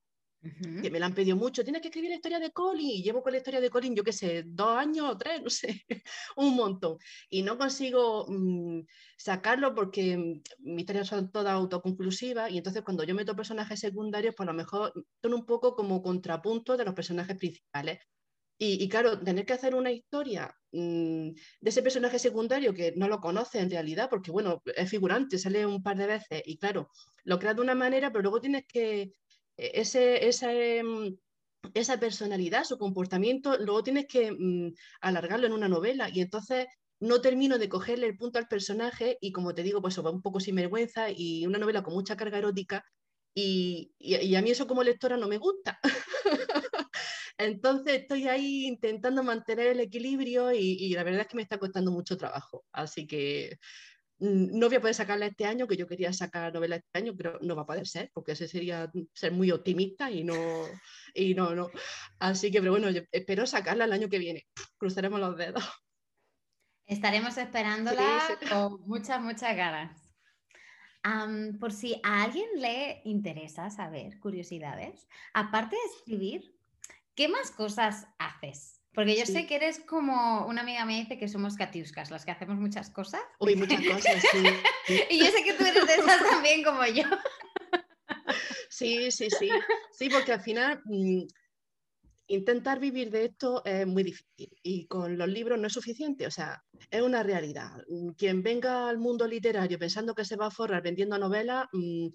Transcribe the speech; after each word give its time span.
que 0.82 0.90
me 0.90 0.98
la 0.98 1.06
han 1.06 1.14
pedido 1.14 1.36
mucho, 1.36 1.64
tienes 1.64 1.80
que 1.80 1.88
escribir 1.88 2.10
la 2.10 2.16
historia 2.16 2.38
de 2.38 2.50
Colin, 2.50 2.90
y 2.90 3.02
llevo 3.02 3.22
con 3.22 3.32
la 3.32 3.38
historia 3.38 3.60
de 3.60 3.70
Colin, 3.70 3.94
yo 3.94 4.04
qué 4.04 4.12
sé, 4.12 4.44
dos 4.46 4.76
años 4.76 5.08
o 5.10 5.16
tres, 5.16 5.42
no 5.44 5.50
sé, 5.50 5.84
un 6.36 6.54
montón. 6.54 6.98
Y 7.30 7.42
no 7.42 7.56
consigo 7.56 8.26
mm, 8.28 8.80
sacarlo 9.16 9.74
porque 9.74 10.16
mm, 10.16 10.42
mis 10.60 10.80
historias 10.80 11.08
son 11.08 11.30
todas 11.32 11.54
autoconclusivas, 11.54 12.50
y 12.50 12.58
entonces 12.58 12.82
cuando 12.82 13.04
yo 13.04 13.14
meto 13.14 13.34
personajes 13.34 13.80
secundarios, 13.80 14.34
pues 14.36 14.48
a 14.48 14.52
lo 14.52 14.56
mejor 14.56 14.92
son 15.22 15.34
un 15.34 15.46
poco 15.46 15.74
como 15.74 16.02
contrapunto 16.02 16.76
de 16.76 16.84
los 16.84 16.94
personajes 16.94 17.36
principales. 17.36 17.98
Y, 18.56 18.88
claro, 18.88 19.18
tener 19.18 19.44
que 19.44 19.52
hacer 19.52 19.74
una 19.74 19.90
historia 19.90 20.56
mm, 20.70 21.30
de 21.30 21.70
ese 21.70 21.82
personaje 21.82 22.20
secundario 22.20 22.72
que 22.72 22.92
no 22.96 23.08
lo 23.08 23.18
conoce 23.20 23.58
en 23.58 23.68
realidad, 23.70 24.08
porque 24.08 24.30
bueno, 24.30 24.62
es 24.76 24.88
figurante, 24.88 25.38
sale 25.38 25.66
un 25.66 25.82
par 25.82 25.96
de 25.96 26.06
veces 26.06 26.42
y 26.46 26.56
claro, 26.56 26.88
lo 27.24 27.38
creas 27.40 27.56
de 27.56 27.62
una 27.62 27.74
manera, 27.74 28.12
pero 28.12 28.22
luego 28.22 28.40
tienes 28.40 28.64
que 28.66 29.12
e-, 29.56 29.80
ese, 29.80 30.82
mm, 30.82 31.16
esa 31.74 31.98
personalidad, 31.98 32.64
su 32.64 32.78
comportamiento, 32.78 33.56
luego 33.58 33.82
tienes 33.82 34.06
que 34.06 34.32
mm, 34.32 34.74
alargarlo 35.00 35.46
en 35.46 35.52
una 35.52 35.68
novela 35.68 36.08
y 36.12 36.20
entonces 36.20 36.66
no 37.00 37.20
termino 37.20 37.58
de 37.58 37.68
cogerle 37.68 38.06
el 38.06 38.16
punto 38.16 38.38
al 38.38 38.48
personaje 38.48 39.18
y 39.20 39.32
como 39.32 39.54
te 39.54 39.62
digo, 39.62 39.82
pues 39.82 39.98
va 39.98 40.10
un 40.10 40.22
poco 40.22 40.40
sin 40.40 40.54
vergüenza 40.56 41.10
y 41.10 41.46
una 41.46 41.58
novela 41.58 41.82
con 41.82 41.94
mucha 41.94 42.16
carga 42.16 42.38
erótica 42.38 42.84
y, 43.34 43.92
a 44.36 44.42
mí 44.42 44.50
eso 44.50 44.66
como 44.66 44.82
lectora 44.82 45.16
no 45.16 45.28
me 45.28 45.38
gusta. 45.38 45.78
Entonces 47.38 48.02
estoy 48.02 48.28
ahí 48.28 48.66
intentando 48.66 49.24
mantener 49.24 49.68
el 49.68 49.80
equilibrio 49.80 50.52
y, 50.52 50.58
y, 50.58 50.94
la 50.94 51.02
verdad 51.02 51.22
es 51.22 51.26
que 51.26 51.36
me 51.36 51.42
está 51.42 51.58
costando 51.58 51.90
mucho 51.90 52.16
trabajo. 52.16 52.64
Así 52.72 53.06
que 53.08 53.58
no 54.18 54.68
voy 54.68 54.76
a 54.76 54.80
poder 54.80 54.94
sacarla 54.94 55.26
este 55.26 55.44
año, 55.44 55.66
que 55.66 55.76
yo 55.76 55.86
quería 55.86 56.12
sacar 56.12 56.52
novela 56.52 56.76
este 56.76 56.98
año, 56.98 57.14
pero 57.16 57.38
no 57.42 57.56
va 57.56 57.62
a 57.62 57.66
poder 57.66 57.86
ser, 57.86 58.10
porque 58.14 58.32
ese 58.32 58.48
sería 58.48 58.90
ser 59.12 59.32
muy 59.32 59.50
optimista 59.50 60.10
y 60.10 60.24
no, 60.24 60.34
y 61.14 61.34
no, 61.34 61.54
no. 61.54 61.70
Así 62.18 62.50
que, 62.50 62.60
pero 62.60 62.72
bueno, 62.72 62.88
espero 63.10 63.46
sacarla 63.46 63.84
el 63.84 63.92
año 63.92 64.08
que 64.08 64.18
viene. 64.18 64.46
Cruzaremos 64.78 65.20
los 65.20 65.36
dedos. 65.36 65.64
Estaremos 66.86 67.36
esperándola 67.38 68.38
con 68.50 68.80
muchas, 68.86 69.20
muchas 69.20 69.56
ganas. 69.56 70.12
por 71.58 71.72
si 71.72 72.00
a 72.02 72.22
alguien 72.22 72.48
le 72.56 73.00
interesa 73.04 73.70
saber 73.70 74.18
curiosidades, 74.20 75.08
aparte 75.32 75.76
de 75.76 75.96
escribir, 75.96 76.54
¿qué 77.14 77.28
más 77.28 77.50
cosas 77.50 78.06
haces? 78.18 78.83
Porque 78.94 79.16
yo 79.16 79.26
sé 79.26 79.46
que 79.46 79.56
eres 79.56 79.80
como 79.80 80.46
una 80.46 80.62
amiga 80.62 80.84
me 80.84 81.00
dice 81.00 81.18
que 81.18 81.26
somos 81.28 81.56
catiuscas, 81.56 82.10
las 82.12 82.24
que 82.24 82.30
hacemos 82.30 82.56
muchas 82.56 82.90
cosas. 82.90 83.20
Uy, 83.40 83.56
muchas 83.56 83.80
cosas, 83.84 84.22
sí. 84.30 84.44
y 85.10 85.18
yo 85.18 85.26
sé 85.26 85.42
que 85.42 85.54
tú 85.54 85.64
eres 85.64 85.86
de 85.86 85.94
esas 85.94 86.22
también 86.30 86.62
como 86.62 86.86
yo. 86.86 87.04
sí, 88.68 89.10
sí, 89.10 89.28
sí. 89.30 89.50
Sí, 89.90 90.08
porque 90.08 90.32
al 90.32 90.40
final 90.40 90.80
mm, 90.84 91.22
intentar 92.28 92.78
vivir 92.78 93.10
de 93.10 93.24
esto 93.26 93.64
es 93.64 93.84
muy 93.84 94.04
difícil 94.04 94.56
y 94.62 94.86
con 94.86 95.18
los 95.18 95.28
libros 95.28 95.58
no 95.58 95.66
es 95.66 95.72
suficiente. 95.72 96.28
O 96.28 96.30
sea, 96.30 96.62
es 96.88 97.02
una 97.02 97.24
realidad. 97.24 97.72
Quien 98.16 98.42
venga 98.44 98.88
al 98.88 98.98
mundo 98.98 99.26
literario 99.26 99.78
pensando 99.78 100.14
que 100.14 100.24
se 100.24 100.36
va 100.36 100.46
a 100.46 100.52
forrar 100.52 100.82
vendiendo 100.82 101.18
novelas, 101.18 101.66
mm, 101.72 102.08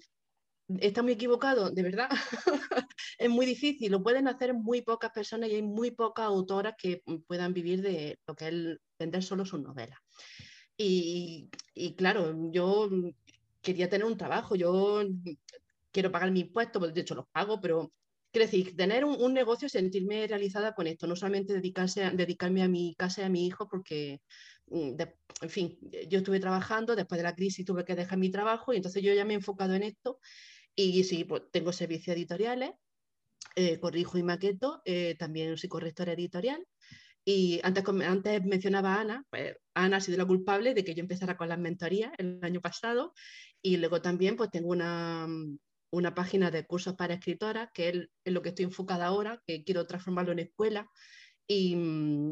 está 0.78 1.02
muy 1.02 1.12
equivocado, 1.12 1.70
de 1.70 1.82
verdad. 1.82 2.08
es 3.18 3.30
muy 3.30 3.46
difícil, 3.46 3.90
lo 3.90 4.02
pueden 4.02 4.28
hacer 4.28 4.54
muy 4.54 4.82
pocas 4.82 5.10
personas 5.10 5.50
y 5.50 5.56
hay 5.56 5.62
muy 5.62 5.90
pocas 5.90 6.26
autoras 6.26 6.74
que 6.78 7.02
puedan 7.26 7.52
vivir 7.52 7.82
de 7.82 8.18
lo 8.26 8.34
que 8.34 8.48
es 8.48 8.78
vender 8.98 9.22
solo 9.22 9.44
sus 9.44 9.60
novelas. 9.60 9.98
Y, 10.82 11.50
claro, 11.96 12.34
yo 12.50 12.88
quería 13.60 13.90
tener 13.90 14.06
un 14.06 14.16
trabajo, 14.16 14.56
yo 14.56 15.02
quiero 15.92 16.10
pagar 16.10 16.30
mis 16.30 16.44
impuestos, 16.46 16.80
pues, 16.80 16.94
de 16.94 17.02
hecho 17.02 17.14
los 17.14 17.26
pago, 17.30 17.60
pero 17.60 17.92
quiero 18.32 18.46
decir, 18.46 18.74
tener 18.76 19.04
un, 19.04 19.34
negocio 19.34 19.66
y 19.66 19.68
sentirme 19.68 20.26
realizada 20.26 20.74
con 20.74 20.86
esto, 20.86 21.06
no 21.06 21.16
solamente 21.16 21.52
dedicarse 21.52 22.10
dedicarme 22.12 22.62
a 22.62 22.68
mi 22.68 22.94
casa 22.96 23.20
y 23.20 23.24
a 23.24 23.28
mi 23.28 23.46
hijo, 23.46 23.68
porque, 23.68 24.22
mm, 24.68 24.94
en 25.42 25.50
fin, 25.50 25.78
yo 26.08 26.18
estuve 26.20 26.40
trabajando, 26.40 26.96
después 26.96 27.18
de 27.18 27.24
la 27.24 27.34
crisis 27.34 27.66
tuve 27.66 27.84
que 27.84 27.94
dejar 27.94 28.18
mi 28.18 28.30
trabajo 28.30 28.72
y 28.72 28.76
entonces 28.76 29.02
yo 29.02 29.12
ya 29.12 29.26
me 29.26 29.34
he 29.34 29.36
enfocado 29.36 29.74
en 29.74 29.82
esto 29.82 30.18
y 30.74 31.04
sí, 31.04 31.24
pues 31.24 31.42
tengo 31.50 31.72
servicios 31.72 32.16
editoriales, 32.16 32.72
eh, 33.56 33.80
corrijo 33.80 34.18
y 34.18 34.22
maqueto, 34.22 34.80
eh, 34.84 35.16
también 35.18 35.56
soy 35.56 35.68
correctora 35.68 36.12
editorial. 36.12 36.64
Y 37.24 37.60
antes, 37.62 37.84
antes 38.06 38.44
mencionaba 38.44 38.94
a 38.94 39.00
Ana, 39.00 39.24
pues 39.30 39.56
Ana 39.74 39.98
ha 39.98 40.00
sido 40.00 40.18
la 40.18 40.26
culpable 40.26 40.72
de 40.72 40.84
que 40.84 40.94
yo 40.94 41.00
empezara 41.00 41.36
con 41.36 41.48
las 41.48 41.58
mentorías 41.58 42.12
el 42.18 42.40
año 42.42 42.60
pasado. 42.60 43.12
Y 43.62 43.76
luego 43.76 44.00
también 44.00 44.36
pues 44.36 44.50
tengo 44.50 44.68
una, 44.70 45.26
una 45.90 46.14
página 46.14 46.50
de 46.50 46.66
cursos 46.66 46.94
para 46.94 47.14
escritoras, 47.14 47.68
que 47.74 47.88
es, 47.88 47.94
en 48.24 48.34
lo 48.34 48.42
que 48.42 48.50
estoy 48.50 48.64
enfocada 48.64 49.06
ahora, 49.06 49.42
que 49.46 49.64
quiero 49.64 49.86
transformarlo 49.86 50.32
en 50.32 50.40
escuela. 50.40 50.88
Y, 51.46 51.74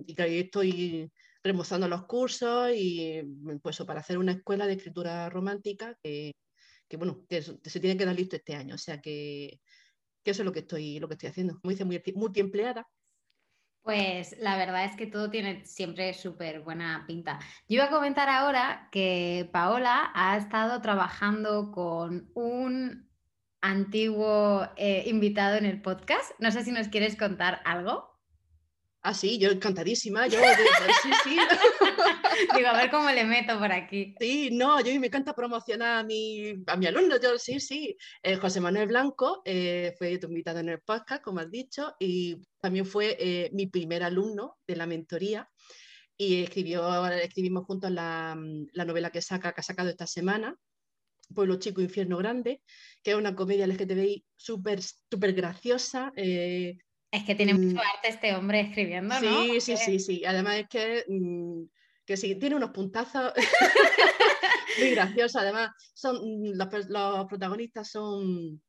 y 0.07 0.14
estoy 0.18 1.11
remozando 1.42 1.88
los 1.88 2.07
cursos 2.07 2.70
y 2.74 3.20
pues 3.62 3.79
para 3.79 4.01
hacer 4.01 4.18
una 4.18 4.33
escuela 4.33 4.66
de 4.66 4.74
escritura 4.74 5.29
romántica 5.29 5.96
que, 6.03 6.33
que 6.88 6.96
bueno, 6.96 7.24
que 7.29 7.42
se 7.42 7.81
tiene 7.81 7.96
que 7.96 8.07
dar 8.07 8.16
listo 8.16 8.37
este 8.37 8.55
año. 8.55 8.74
O 8.74 8.79
sea 8.79 9.01
que, 9.01 9.61
eso 10.24 10.42
es 10.42 10.46
lo 10.46 10.53
que 10.53 10.61
estoy, 10.61 10.98
lo 10.98 11.09
que 11.09 11.14
estoy 11.14 11.31
haciendo. 11.31 11.59
Como 11.61 11.70
dice, 11.70 11.85
multiempleada. 12.14 12.87
Pues 13.83 14.37
la 14.38 14.57
verdad 14.59 14.85
es 14.85 14.96
que 14.96 15.07
todo 15.07 15.31
tiene 15.31 15.64
siempre 15.64 16.12
súper 16.12 16.61
buena 16.61 17.05
pinta. 17.07 17.38
Yo 17.68 17.77
iba 17.77 17.85
a 17.85 17.90
comentar 17.90 18.29
ahora 18.29 18.88
que 18.92 19.48
Paola 19.53 20.11
ha 20.14 20.37
estado 20.37 20.83
trabajando 20.83 21.72
con 21.72 22.31
un 22.35 23.09
antiguo 23.62 24.68
eh, 24.77 25.05
invitado 25.07 25.57
en 25.57 25.64
el 25.64 25.81
podcast. 25.81 26.33
No 26.38 26.51
sé 26.51 26.64
si 26.64 26.72
nos 26.72 26.88
quieres 26.88 27.16
contar 27.16 27.62
algo. 27.64 28.17
Ah, 29.09 29.14
sí, 29.14 29.38
yo 29.38 29.51
encantadísima. 29.51 30.27
Yo, 30.27 30.38
sí, 31.03 31.11
sí. 31.25 31.37
Digo, 32.55 32.68
a 32.68 32.77
ver 32.77 32.90
cómo 32.90 33.11
le 33.11 33.25
meto 33.25 33.59
por 33.59 33.73
aquí. 33.73 34.14
Sí, 34.21 34.51
no, 34.53 34.81
yo 34.81 35.01
me 35.01 35.07
encanta 35.07 35.33
promocionar 35.35 36.01
a 36.01 36.03
mi, 36.03 36.62
a 36.66 36.77
mi 36.77 36.87
alumno. 36.88 37.16
Yo, 37.18 37.38
sí, 37.38 37.59
sí. 37.59 37.97
Eh, 38.23 38.37
José 38.37 38.61
Manuel 38.61 38.88
Blanco 38.88 39.40
eh, 39.47 39.94
fue 39.97 40.18
tu 40.18 40.27
invitado 40.27 40.59
en 40.59 40.68
el 40.68 40.83
podcast, 40.83 41.23
como 41.23 41.40
has 41.40 41.51
dicho, 41.51 41.94
y 41.99 42.37
también 42.61 42.85
fue 42.85 43.16
eh, 43.18 43.51
mi 43.55 43.66
primer 43.66 44.03
alumno 44.03 44.59
de 44.66 44.77
la 44.77 44.85
mentoría. 44.85 45.49
Y 46.14 46.42
escribió, 46.42 47.07
escribimos 47.07 47.64
juntos 47.64 47.90
la, 47.90 48.37
la 48.75 48.85
novela 48.85 49.09
que, 49.09 49.23
saca, 49.23 49.55
que 49.55 49.62
ha 49.62 49.64
sacado 49.64 49.88
esta 49.88 50.07
semana, 50.07 50.55
Pueblo 51.35 51.59
Chico, 51.59 51.81
Infierno 51.81 52.18
Grande, 52.18 52.62
que 53.03 53.12
es 53.12 53.16
una 53.16 53.35
comedia 53.35 53.66
LGTBI 53.66 54.27
súper 54.37 54.83
súper 54.83 55.33
graciosa. 55.33 56.12
Es 57.11 57.25
que 57.25 57.35
tiene 57.35 57.55
mucho 57.55 57.77
mm. 57.77 57.79
arte 57.79 58.09
este 58.09 58.35
hombre 58.35 58.61
escribiendo, 58.61 59.18
¿no? 59.21 59.42
Sí, 59.44 59.61
sí, 59.61 59.77
sí, 59.77 59.99
sí. 59.99 60.25
Además 60.25 60.57
es 60.57 60.68
que, 60.68 61.05
mm, 61.09 61.62
que 62.05 62.16
sí, 62.16 62.35
tiene 62.35 62.57
unos 62.57 62.71
puntazos 62.71 63.33
muy 64.79 64.90
graciosos. 64.90 65.37
Además, 65.37 65.71
son, 65.94 66.16
mm, 66.16 66.53
los, 66.57 67.27
protagonistas 67.27 67.90
son 67.90 68.61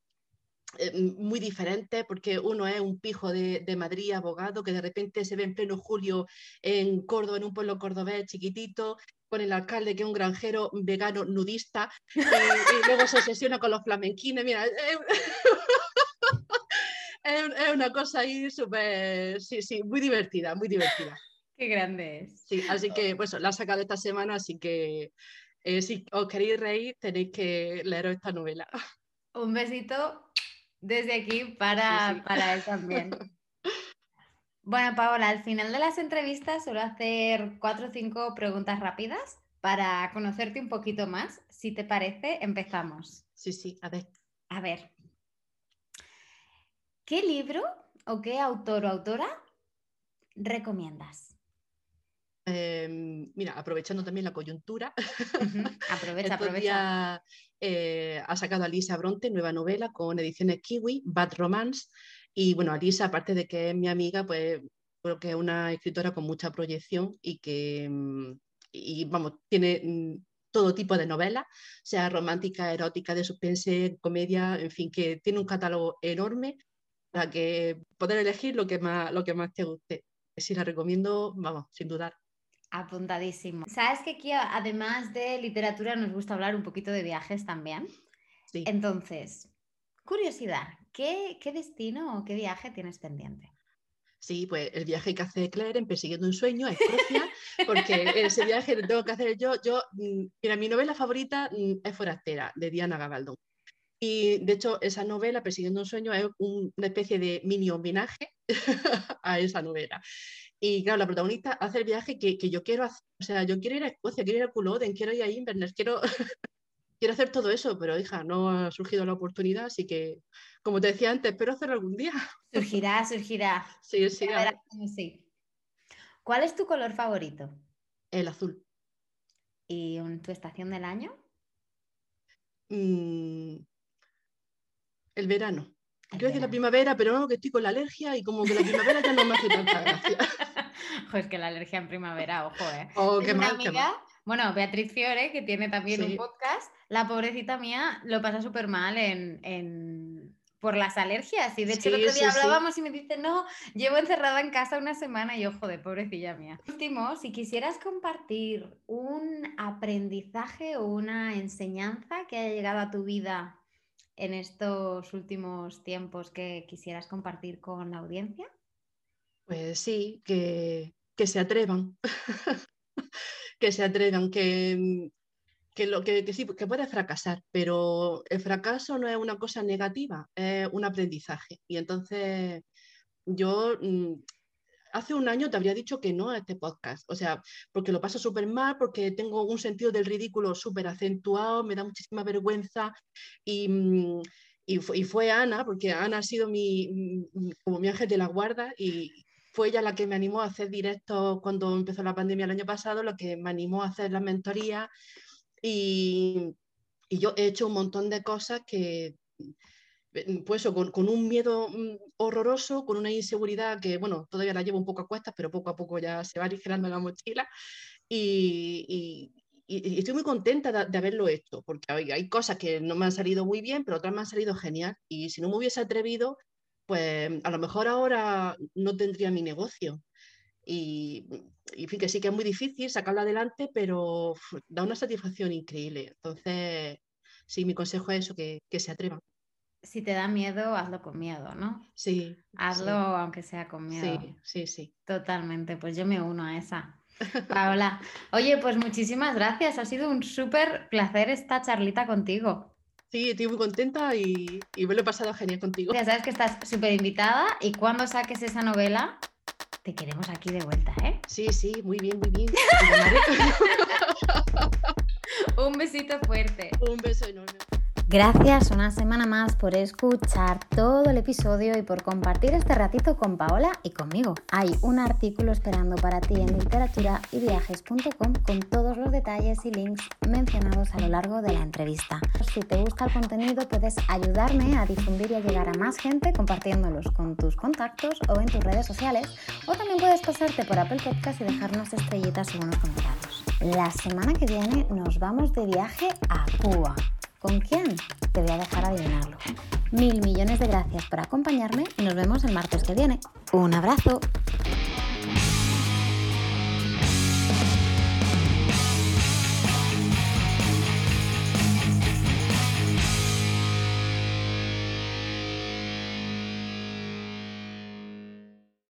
eh, 0.77 0.91
muy 1.17 1.39
diferentes, 1.39 2.05
porque 2.05 2.39
uno 2.39 2.65
es 2.65 2.79
un 2.79 2.99
pijo 2.99 3.31
de, 3.31 3.75
Madrid, 3.75 4.11
abogado, 4.11 4.63
que 4.63 4.71
de 4.71 4.81
repente 4.81 5.25
se 5.25 5.35
ve 5.35 5.43
en 5.43 5.55
pleno 5.55 5.77
julio 5.77 6.25
en 6.61 7.05
Córdoba, 7.05 7.37
en 7.37 7.43
un 7.43 7.53
pueblo 7.53 7.77
cordobés 7.77 8.25
chiquitito, 8.27 8.97
con 9.27 9.41
el 9.41 9.51
alcalde 9.51 9.95
que 9.95 10.03
es 10.03 10.07
un 10.07 10.13
granjero 10.13 10.69
vegano 10.73 11.25
nudista, 11.25 11.91
y, 12.15 12.21
luego 12.87 13.05
se 13.05 13.17
obsesiona 13.17 13.59
con 13.59 13.71
los 13.71 13.83
flamenquines. 13.83 14.45
Mira, 14.45 14.63
es, 17.29 17.73
una 17.73 17.91
cosa 17.91 18.21
ahí 18.21 18.49
súper, 18.49 19.41
sí, 19.41 19.61
sí, 19.61 19.81
muy 19.83 19.99
divertida, 19.99 20.55
muy 20.55 20.67
divertida. 20.67 21.17
Qué 21.57 21.67
grande 21.67 22.21
es. 22.21 22.43
Sí, 22.47 22.63
así 22.69 22.89
que, 22.91 23.15
pues, 23.15 23.33
la 23.33 23.49
ha 23.49 23.51
sacado 23.51 23.81
esta 23.81 23.97
semana, 23.97 24.35
así 24.35 24.57
que 24.57 25.11
eh, 25.63 25.81
si 25.81 26.05
os 26.11 26.27
queréis 26.27 26.59
reír, 26.59 26.95
tenéis 26.99 27.31
que 27.31 27.81
leer 27.83 28.05
esta 28.07 28.31
novela. 28.31 28.67
Un 29.33 29.53
besito 29.53 30.31
desde 30.81 31.13
aquí 31.13 31.55
para, 31.57 32.23
para 32.25 32.55
él 32.55 32.63
también. 32.63 33.11
Bueno, 34.61 34.95
Paola, 34.95 35.29
al 35.29 35.43
final 35.43 35.71
de 35.71 35.79
las 35.79 35.97
entrevistas 35.97 36.63
suelo 36.63 36.79
hacer 36.79 37.57
cuatro 37.59 37.87
o 37.87 37.91
cinco 37.91 38.35
preguntas 38.35 38.79
rápidas 38.79 39.39
para 39.61 40.11
conocerte 40.13 40.59
un 40.59 40.69
poquito 40.69 41.07
más. 41.07 41.41
Si 41.49 41.71
te 41.73 41.83
parece, 41.83 42.37
empezamos. 42.41 43.25
Sí, 43.33 43.51
sí, 43.51 43.79
a 43.81 43.89
ver. 43.89 44.07
A 44.49 44.61
ver. 44.61 44.91
¿Qué 47.09 47.23
libro 47.23 47.63
o 48.05 48.21
qué 48.21 48.37
autor 48.37 48.85
o 48.85 48.87
autora 48.87 49.25
recomiendas? 50.35 51.35
Em, 52.45 53.31
mira, 53.33 53.53
aprovechando 53.53 54.03
también 54.03 54.25
la 54.25 54.31
coyuntura, 54.31 54.93
aprovecha, 55.89 56.35
aprovecha. 56.35 57.23
Eh, 57.59 58.21
ha 58.23 58.35
sacado 58.35 58.63
a 58.63 58.67
Lisa 58.67 58.95
Bronte, 58.95 59.31
nueva 59.31 59.51
novela 59.51 59.89
con 59.91 60.19
ediciones 60.19 60.61
Kiwi, 60.61 61.01
Bad 61.03 61.33
Romance. 61.35 61.87
Y 62.35 62.53
bueno, 62.53 62.73
Alisa, 62.73 63.05
aparte 63.05 63.33
de 63.33 63.47
que 63.47 63.71
es 63.71 63.75
mi 63.75 63.87
amiga, 63.87 64.23
pues 64.23 64.61
creo 65.01 65.19
que 65.19 65.29
es 65.29 65.35
una 65.35 65.73
escritora 65.73 66.13
con 66.13 66.25
mucha 66.25 66.51
proyección 66.51 67.17
y 67.23 67.39
que, 67.39 67.87
mm, 67.89 68.39
y, 68.71 69.05
vamos, 69.05 69.33
tiene 69.49 69.81
mm, 69.83 70.23
todo 70.51 70.75
tipo 70.75 70.95
de 70.95 71.07
novelas, 71.07 71.45
sea 71.81 72.07
romántica, 72.07 72.71
erótica, 72.71 73.15
de 73.15 73.23
suspense, 73.23 73.97
comedia, 73.99 74.59
en 74.61 74.69
fin, 74.69 74.91
que 74.91 75.19
tiene 75.23 75.39
un 75.39 75.47
catálogo 75.47 75.97
enorme 76.03 76.55
para 77.11 77.29
que 77.29 77.81
poder 77.97 78.17
elegir 78.19 78.55
lo 78.55 78.67
que 78.67 78.79
más, 78.79 79.11
lo 79.11 79.23
que 79.23 79.33
más 79.33 79.53
te 79.53 79.63
guste. 79.63 80.05
Si 80.37 80.53
la 80.53 80.63
recomiendo, 80.63 81.33
vamos, 81.35 81.65
sin 81.71 81.87
dudar. 81.87 82.15
Apuntadísimo. 82.71 83.65
Sabes 83.67 83.99
que 84.01 84.11
aquí, 84.11 84.31
además 84.31 85.13
de 85.13 85.41
literatura, 85.41 85.95
nos 85.95 86.11
gusta 86.11 86.35
hablar 86.35 86.55
un 86.55 86.63
poquito 86.63 86.91
de 86.91 87.03
viajes 87.03 87.45
también. 87.45 87.87
Sí. 88.45 88.63
Entonces, 88.67 89.49
curiosidad, 90.05 90.67
¿qué, 90.93 91.37
destino 91.53 92.17
o 92.17 92.25
qué 92.25 92.35
viaje 92.35 92.71
tienes 92.71 92.99
pendiente? 92.99 93.51
Sí, 94.19 94.45
pues 94.45 94.69
el 94.73 94.85
viaje 94.85 95.15
que 95.15 95.23
hace 95.23 95.49
Claire 95.49 95.79
en 95.79 95.87
Persiguiendo 95.87 96.27
un 96.27 96.33
sueño 96.33 96.67
a 96.67 96.71
Escocia, 96.71 97.29
porque 97.65 98.11
ese 98.15 98.45
viaje 98.45 98.75
lo 98.75 98.87
tengo 98.87 99.03
que 99.03 99.13
hacer 99.13 99.37
yo. 99.37 99.53
Yo, 99.63 99.81
mm, 99.93 100.25
mira, 100.43 100.55
mi 100.57 100.69
novela 100.69 100.93
favorita 100.93 101.49
mm, 101.51 101.79
es 101.83 101.95
Forastera, 101.95 102.51
de 102.55 102.69
Diana 102.69 102.97
Gabaldón. 102.97 103.35
Y 103.99 104.39
de 104.45 104.53
hecho, 104.53 104.81
esa 104.81 105.03
novela, 105.03 105.43
Persiguiendo 105.43 105.81
un 105.81 105.85
sueño, 105.85 106.13
es 106.13 106.25
una 106.37 106.87
especie 106.87 107.19
de 107.19 107.41
mini 107.43 107.69
homenaje 107.69 108.33
a 109.23 109.39
esa 109.39 109.61
novela. 109.61 110.01
Y 110.61 110.83
claro, 110.83 110.97
la 110.97 111.05
protagonista 111.05 111.51
hace 111.51 111.79
el 111.79 111.83
viaje 111.85 112.17
que, 112.17 112.37
yo 112.49 112.63
quiero 112.63 112.83
hacer. 112.83 113.05
O 113.19 113.23
sea, 113.23 113.43
yo 113.43 113.59
quiero 113.59 113.77
ir 113.77 113.83
a 113.83 113.87
Escocia, 113.87 114.23
quiero 114.23 114.39
ir 114.39 114.45
a 114.45 114.51
Culloden, 114.51 114.93
quiero 114.93 115.13
ir 115.13 115.23
a 115.23 115.29
Inverness, 115.29 115.73
quiero, 115.73 116.01
quiero 116.99 117.13
hacer 117.13 117.29
todo 117.31 117.49
eso, 117.49 117.77
pero 117.77 117.97
hija, 117.97 118.23
no 118.23 118.49
ha 118.49 118.71
surgido 118.71 119.05
la 119.05 119.13
oportunidad, 119.13 119.65
así 119.65 119.85
que, 119.85 120.19
como 120.61 120.81
te 120.81 120.87
decía 120.87 121.11
antes, 121.11 121.31
espero 121.31 121.53
hacerlo 121.53 121.73
algún 121.73 121.95
día. 121.95 122.13
Surgirá, 122.53 123.05
surgirá. 123.05 123.65
Sí, 123.81 124.09
sí. 124.09 124.27
sí. 124.93 125.25
¿Cuál 126.23 126.43
es 126.43 126.55
tu 126.55 126.65
color 126.65 126.93
favorito? 126.93 127.49
El 128.11 128.27
azul. 128.27 128.63
¿Y 129.67 129.99
tu 130.23 130.31
estación 130.31 130.71
del 130.71 130.83
año? 130.83 131.15
Mm, 132.69 133.57
el 135.15 135.27
verano. 135.27 135.73
Quiero 136.09 136.27
decir 136.27 136.41
la 136.41 136.49
primavera, 136.49 136.97
pero 136.97 137.13
no, 137.13 137.27
que 137.27 137.35
estoy 137.35 137.51
con 137.51 137.61
la 137.61 137.69
alergia 137.69 138.17
y 138.17 138.23
como 138.23 138.43
que 138.43 138.55
la 138.55 138.61
primavera 138.61 138.99
ya 139.01 139.13
no 139.13 139.25
me 139.25 139.35
hace 139.35 139.47
tanta 139.47 139.81
gracia. 139.81 140.17
es 141.13 141.27
que 141.27 141.37
la 141.37 141.47
alergia 141.47 141.77
en 141.77 141.87
primavera, 141.87 142.47
ojo, 142.47 142.63
¿eh? 142.73 142.89
Oh, 142.95 143.19
qué 143.19 143.35
mal, 143.35 143.57
Bueno, 144.25 144.51
Beatriz 144.53 144.91
Fiore, 144.91 145.31
que 145.31 145.43
tiene 145.43 145.69
también 145.69 146.03
un 146.03 146.15
podcast, 146.15 146.73
la 146.87 147.07
pobrecita 147.07 147.57
mía 147.57 148.01
lo 148.05 148.21
pasa 148.23 148.41
súper 148.41 148.67
mal 148.67 148.97
en, 148.97 150.35
por 150.59 150.75
las 150.75 150.97
alergias. 150.97 151.57
Y 151.59 151.65
de 151.65 151.73
hecho, 151.73 151.89
el 151.89 152.03
otro 152.03 152.11
día 152.11 152.31
hablábamos 152.31 152.75
y 152.79 152.81
me 152.81 152.89
dice, 152.89 153.17
no, 153.17 153.45
llevo 153.75 153.97
encerrada 153.97 154.41
en 154.41 154.49
casa 154.49 154.79
una 154.79 154.95
semana 154.95 155.37
y 155.37 155.45
ojo 155.45 155.67
de 155.67 155.77
pobrecilla 155.77 156.35
mía. 156.35 156.59
Último, 156.67 157.17
si 157.17 157.31
quisieras 157.31 157.77
compartir 157.77 158.67
un 158.87 159.53
aprendizaje 159.57 160.75
o 160.75 160.85
una 160.85 161.35
enseñanza 161.35 162.25
que 162.27 162.37
haya 162.37 162.55
llegado 162.55 162.79
a 162.79 162.89
tu 162.89 163.03
vida 163.03 163.58
en 164.19 164.33
estos 164.33 165.13
últimos 165.13 165.83
tiempos 165.83 166.29
que 166.29 166.65
quisieras 166.67 167.07
compartir 167.07 167.59
con 167.59 167.91
la 167.91 167.99
audiencia? 167.99 168.45
Pues 169.45 169.79
sí, 169.79 170.21
que, 170.25 170.93
se 171.25 171.39
atrevan, 171.39 171.97
que 173.59 173.71
se 173.71 173.83
atrevan, 173.83 174.29
que, 174.29 175.09
que, 175.73 175.87
lo, 175.87 176.03
que, 176.03 176.31
sí, 176.33 176.45
que 176.45 176.67
puede 176.67 176.85
fracasar, 176.85 177.41
pero 177.49 178.21
el 178.29 178.41
fracaso 178.41 178.99
no 178.99 179.07
es 179.07 179.15
una 179.15 179.37
cosa 179.37 179.63
negativa, 179.63 180.29
es 180.35 180.67
un 180.71 180.85
aprendizaje. 180.85 181.59
Y 181.67 181.77
entonces 181.77 182.61
yo 183.25 183.77
mm, 183.81 184.15
hace 184.91 185.13
un 185.13 185.27
año 185.29 185.49
te 185.49 185.57
habría 185.57 185.73
dicho 185.73 185.99
que 185.99 186.13
no 186.13 186.29
a 186.29 186.37
este 186.37 186.55
podcast, 186.55 187.09
o 187.09 187.15
sea, 187.15 187.41
porque 187.71 187.91
lo 187.91 188.01
paso 188.01 188.19
súper 188.19 188.47
mal, 188.47 188.77
porque 188.77 189.11
tengo 189.11 189.43
un 189.43 189.59
sentido 189.59 189.91
del 189.91 190.05
ridículo 190.05 190.55
súper 190.55 190.87
acentuado, 190.87 191.63
me 191.63 191.75
da 191.75 191.83
muchísima 191.83 192.23
vergüenza 192.23 192.93
y, 193.43 193.67
mm, 193.67 194.21
fue, 195.07 195.31
Ana, 195.31 195.65
porque 195.65 195.91
Ana 195.91 196.19
ha 196.19 196.23
sido 196.23 196.47
mi, 196.47 196.89
mm, 197.33 197.49
como 197.63 197.79
mi 197.79 197.87
ángel 197.87 198.07
de 198.07 198.17
la 198.17 198.27
guarda 198.27 198.73
y 198.77 199.11
fue 199.51 199.69
ella 199.69 199.81
la 199.81 199.95
que 199.95 200.07
me 200.07 200.15
animó 200.15 200.41
a 200.41 200.45
hacer 200.45 200.69
directos 200.69 201.41
cuando 201.41 201.75
empezó 201.75 202.03
la 202.03 202.15
pandemia 202.15 202.45
el 202.45 202.51
año 202.51 202.65
pasado, 202.65 203.01
lo 203.03 203.17
que 203.17 203.35
me 203.35 203.49
animó 203.49 203.83
a 203.83 203.87
hacer 203.87 204.11
la 204.11 204.19
mentoría 204.19 204.89
y 205.61 206.55
yo 207.09 207.33
he 207.35 207.47
hecho 207.47 207.67
un 207.67 207.73
montón 207.73 208.09
de 208.09 208.21
cosas 208.23 208.61
que 208.65 209.15
Mm, 210.27 210.43
pues 210.43 210.63
con, 210.65 211.09
un 211.09 211.27
miedo 211.27 211.69
mm, 211.69 211.97
horroroso, 212.17 212.85
con 212.85 212.97
una 212.97 213.11
inseguridad 213.11 213.79
que, 213.79 213.97
bueno, 213.97 214.27
todavía 214.29 214.53
la 214.53 214.61
llevo 214.61 214.77
un 214.77 214.85
poco 214.85 215.01
a 215.01 215.07
cuestas, 215.07 215.33
pero 215.35 215.51
poco 215.51 215.69
a 215.69 215.75
poco 215.75 215.99
ya 215.99 216.23
se 216.23 216.39
va 216.39 216.45
aligerando 216.45 216.89
la 216.89 216.99
mochila. 216.99 217.47
Y, 218.07 219.33
estoy 219.67 220.13
muy 220.15 220.23
contenta 220.23 220.71
de, 220.85 220.97
haberlo 220.97 221.27
hecho, 221.27 221.61
porque 221.63 221.91
hay, 221.91 222.29
cosas 222.29 222.57
que 222.57 222.81
no 222.81 222.95
me 222.95 223.05
han 223.05 223.11
salido 223.11 223.45
muy 223.45 223.61
bien, 223.61 223.83
pero 223.85 223.97
otras 223.97 224.13
me 224.13 224.21
han 224.21 224.25
salido 224.25 224.55
genial. 224.55 224.95
Y 225.07 225.29
si 225.29 225.41
no 225.41 225.49
me 225.49 225.57
hubiese 225.57 225.81
atrevido, 225.81 226.37
pues 226.85 227.31
a 227.43 227.51
lo 227.51 227.59
mejor 227.59 227.87
ahora 227.87 228.57
no 228.75 228.97
tendría 228.97 229.31
mi 229.31 229.41
negocio. 229.43 230.01
Y, 230.65 231.27
en 231.73 231.89
fin, 231.89 231.99
que 231.99 232.09
sí 232.09 232.21
que 232.21 232.29
es 232.29 232.33
muy 232.33 232.43
difícil 232.43 232.89
sacarlo 232.89 233.21
adelante, 233.21 233.69
pero 233.73 234.35
da 234.67 234.83
una 234.83 234.95
satisfacción 234.95 235.51
increíble. 235.51 236.13
Entonces, 236.23 236.99
sí, 237.47 237.65
mi 237.65 237.73
consejo 237.75 238.11
es 238.11 238.25
eso, 238.25 238.35
que 238.35 238.61
se 238.79 238.91
atrevan 238.91 239.19
si 239.81 240.01
te 240.01 240.13
da 240.13 240.27
miedo, 240.27 240.75
hazlo 240.75 241.01
con 241.01 241.17
miedo, 241.17 241.55
¿no? 241.55 241.81
Sí. 241.95 242.37
Hazlo 242.57 242.91
aunque 242.91 243.43
sea 243.43 243.67
con 243.67 243.87
miedo. 243.87 244.19
Sí, 244.19 244.35
sí, 244.43 244.67
sí. 244.67 244.95
Totalmente, 245.05 245.77
pues 245.77 245.95
yo 245.95 246.05
me 246.05 246.21
uno 246.21 246.43
a 246.43 246.57
esa. 246.57 246.95
Paola, 247.49 248.01
oye, 248.31 248.57
pues 248.57 248.77
muchísimas 248.77 249.35
gracias. 249.35 249.77
Ha 249.77 249.85
sido 249.85 250.09
un 250.09 250.23
súper 250.23 250.87
placer 250.89 251.29
esta 251.29 251.61
charlita 251.61 252.05
contigo. 252.05 252.73
Sí, 253.11 253.31
estoy 253.31 253.47
muy 253.47 253.57
contenta 253.57 254.15
y, 254.15 254.59
y, 254.75 254.85
me 254.85 254.93
lo 254.93 255.01
he 255.01 255.03
pasado 255.03 255.33
genial 255.33 255.59
contigo. 255.59 255.93
Ya 255.93 256.05
sabes 256.05 256.21
que 256.21 256.29
estás 256.29 256.57
súper 256.67 256.93
invitada 256.93 257.47
y 257.59 257.71
cuando 257.71 258.05
saques 258.05 258.43
esa 258.43 258.61
novela, 258.61 259.17
te 259.81 259.95
queremos 259.95 260.29
aquí 260.29 260.51
de 260.51 260.59
vuelta, 260.59 260.93
¿eh? 261.03 261.19
Sí, 261.27 261.47
sí, 261.51 261.73
muy 261.83 261.97
bien, 261.97 262.19
muy 262.19 262.29
bien. 262.29 262.53
un 265.57 265.73
besito 265.73 266.19
fuerte. 266.27 266.69
Un 266.87 266.97
beso 266.97 267.25
enorme. 267.25 267.57
Gracias 268.11 268.71
una 268.71 268.89
semana 268.89 269.27
más 269.27 269.55
por 269.55 269.75
escuchar 269.75 270.59
todo 270.69 271.03
el 271.11 271.17
episodio 271.17 271.77
y 271.77 271.83
por 271.83 272.01
compartir 272.01 272.55
este 272.55 272.73
ratito 272.73 273.15
con 273.15 273.37
Paola 273.37 273.71
y 273.83 273.91
conmigo. 273.91 274.33
Hay 274.51 274.75
un 274.81 274.97
artículo 274.97 275.51
esperando 275.51 275.95
para 275.95 276.19
ti 276.19 276.41
en 276.41 276.57
literaturaYviajes.com 276.57 278.33
con 278.47 278.59
todos 278.61 278.97
los 278.97 279.11
detalles 279.11 279.63
y 279.63 279.69
links 279.69 280.09
mencionados 280.27 280.91
a 280.95 281.01
lo 281.01 281.09
largo 281.09 281.43
de 281.43 281.53
la 281.53 281.61
entrevista. 281.61 282.19
Si 282.51 282.61
te 282.61 282.77
gusta 282.77 283.05
el 283.05 283.13
contenido 283.13 283.69
puedes 283.69 283.95
ayudarme 284.07 284.75
a 284.75 284.87
difundir 284.87 285.29
y 285.29 285.35
a 285.35 285.41
llegar 285.41 285.69
a 285.69 285.77
más 285.77 285.97
gente 285.97 286.33
compartiéndolos 286.33 287.11
con 287.11 287.35
tus 287.35 287.55
contactos 287.55 288.19
o 288.27 288.39
en 288.39 288.47
tus 288.47 288.63
redes 288.63 288.87
sociales 288.87 289.27
o 289.67 289.75
también 289.75 289.99
puedes 289.99 290.21
pasarte 290.21 290.65
por 290.65 290.79
Apple 290.79 290.97
Podcast 291.03 291.41
y 291.41 291.43
dejarnos 291.43 291.93
estrellitas 291.93 292.55
y 292.55 292.57
buenos 292.57 292.77
comentarios. 292.77 293.43
La 293.61 293.91
semana 293.91 294.33
que 294.33 294.47
viene 294.47 294.87
nos 294.89 295.19
vamos 295.19 295.53
de 295.53 295.67
viaje 295.67 296.07
a 296.27 296.43
Cuba. 296.63 296.95
¿Con 297.39 297.61
quién? 297.61 297.95
Te 298.33 298.41
voy 298.41 298.51
a 298.51 298.57
dejar 298.57 298.85
adivinarlo. 298.85 299.37
Mil 299.91 300.21
millones 300.21 300.59
de 300.59 300.67
gracias 300.67 301.05
por 301.05 301.21
acompañarme 301.21 301.85
y 301.97 302.03
nos 302.03 302.13
vemos 302.13 302.43
el 302.43 302.53
martes 302.53 302.83
que 302.83 302.93
viene. 302.93 303.19
Un 303.53 303.73
abrazo. 303.73 304.19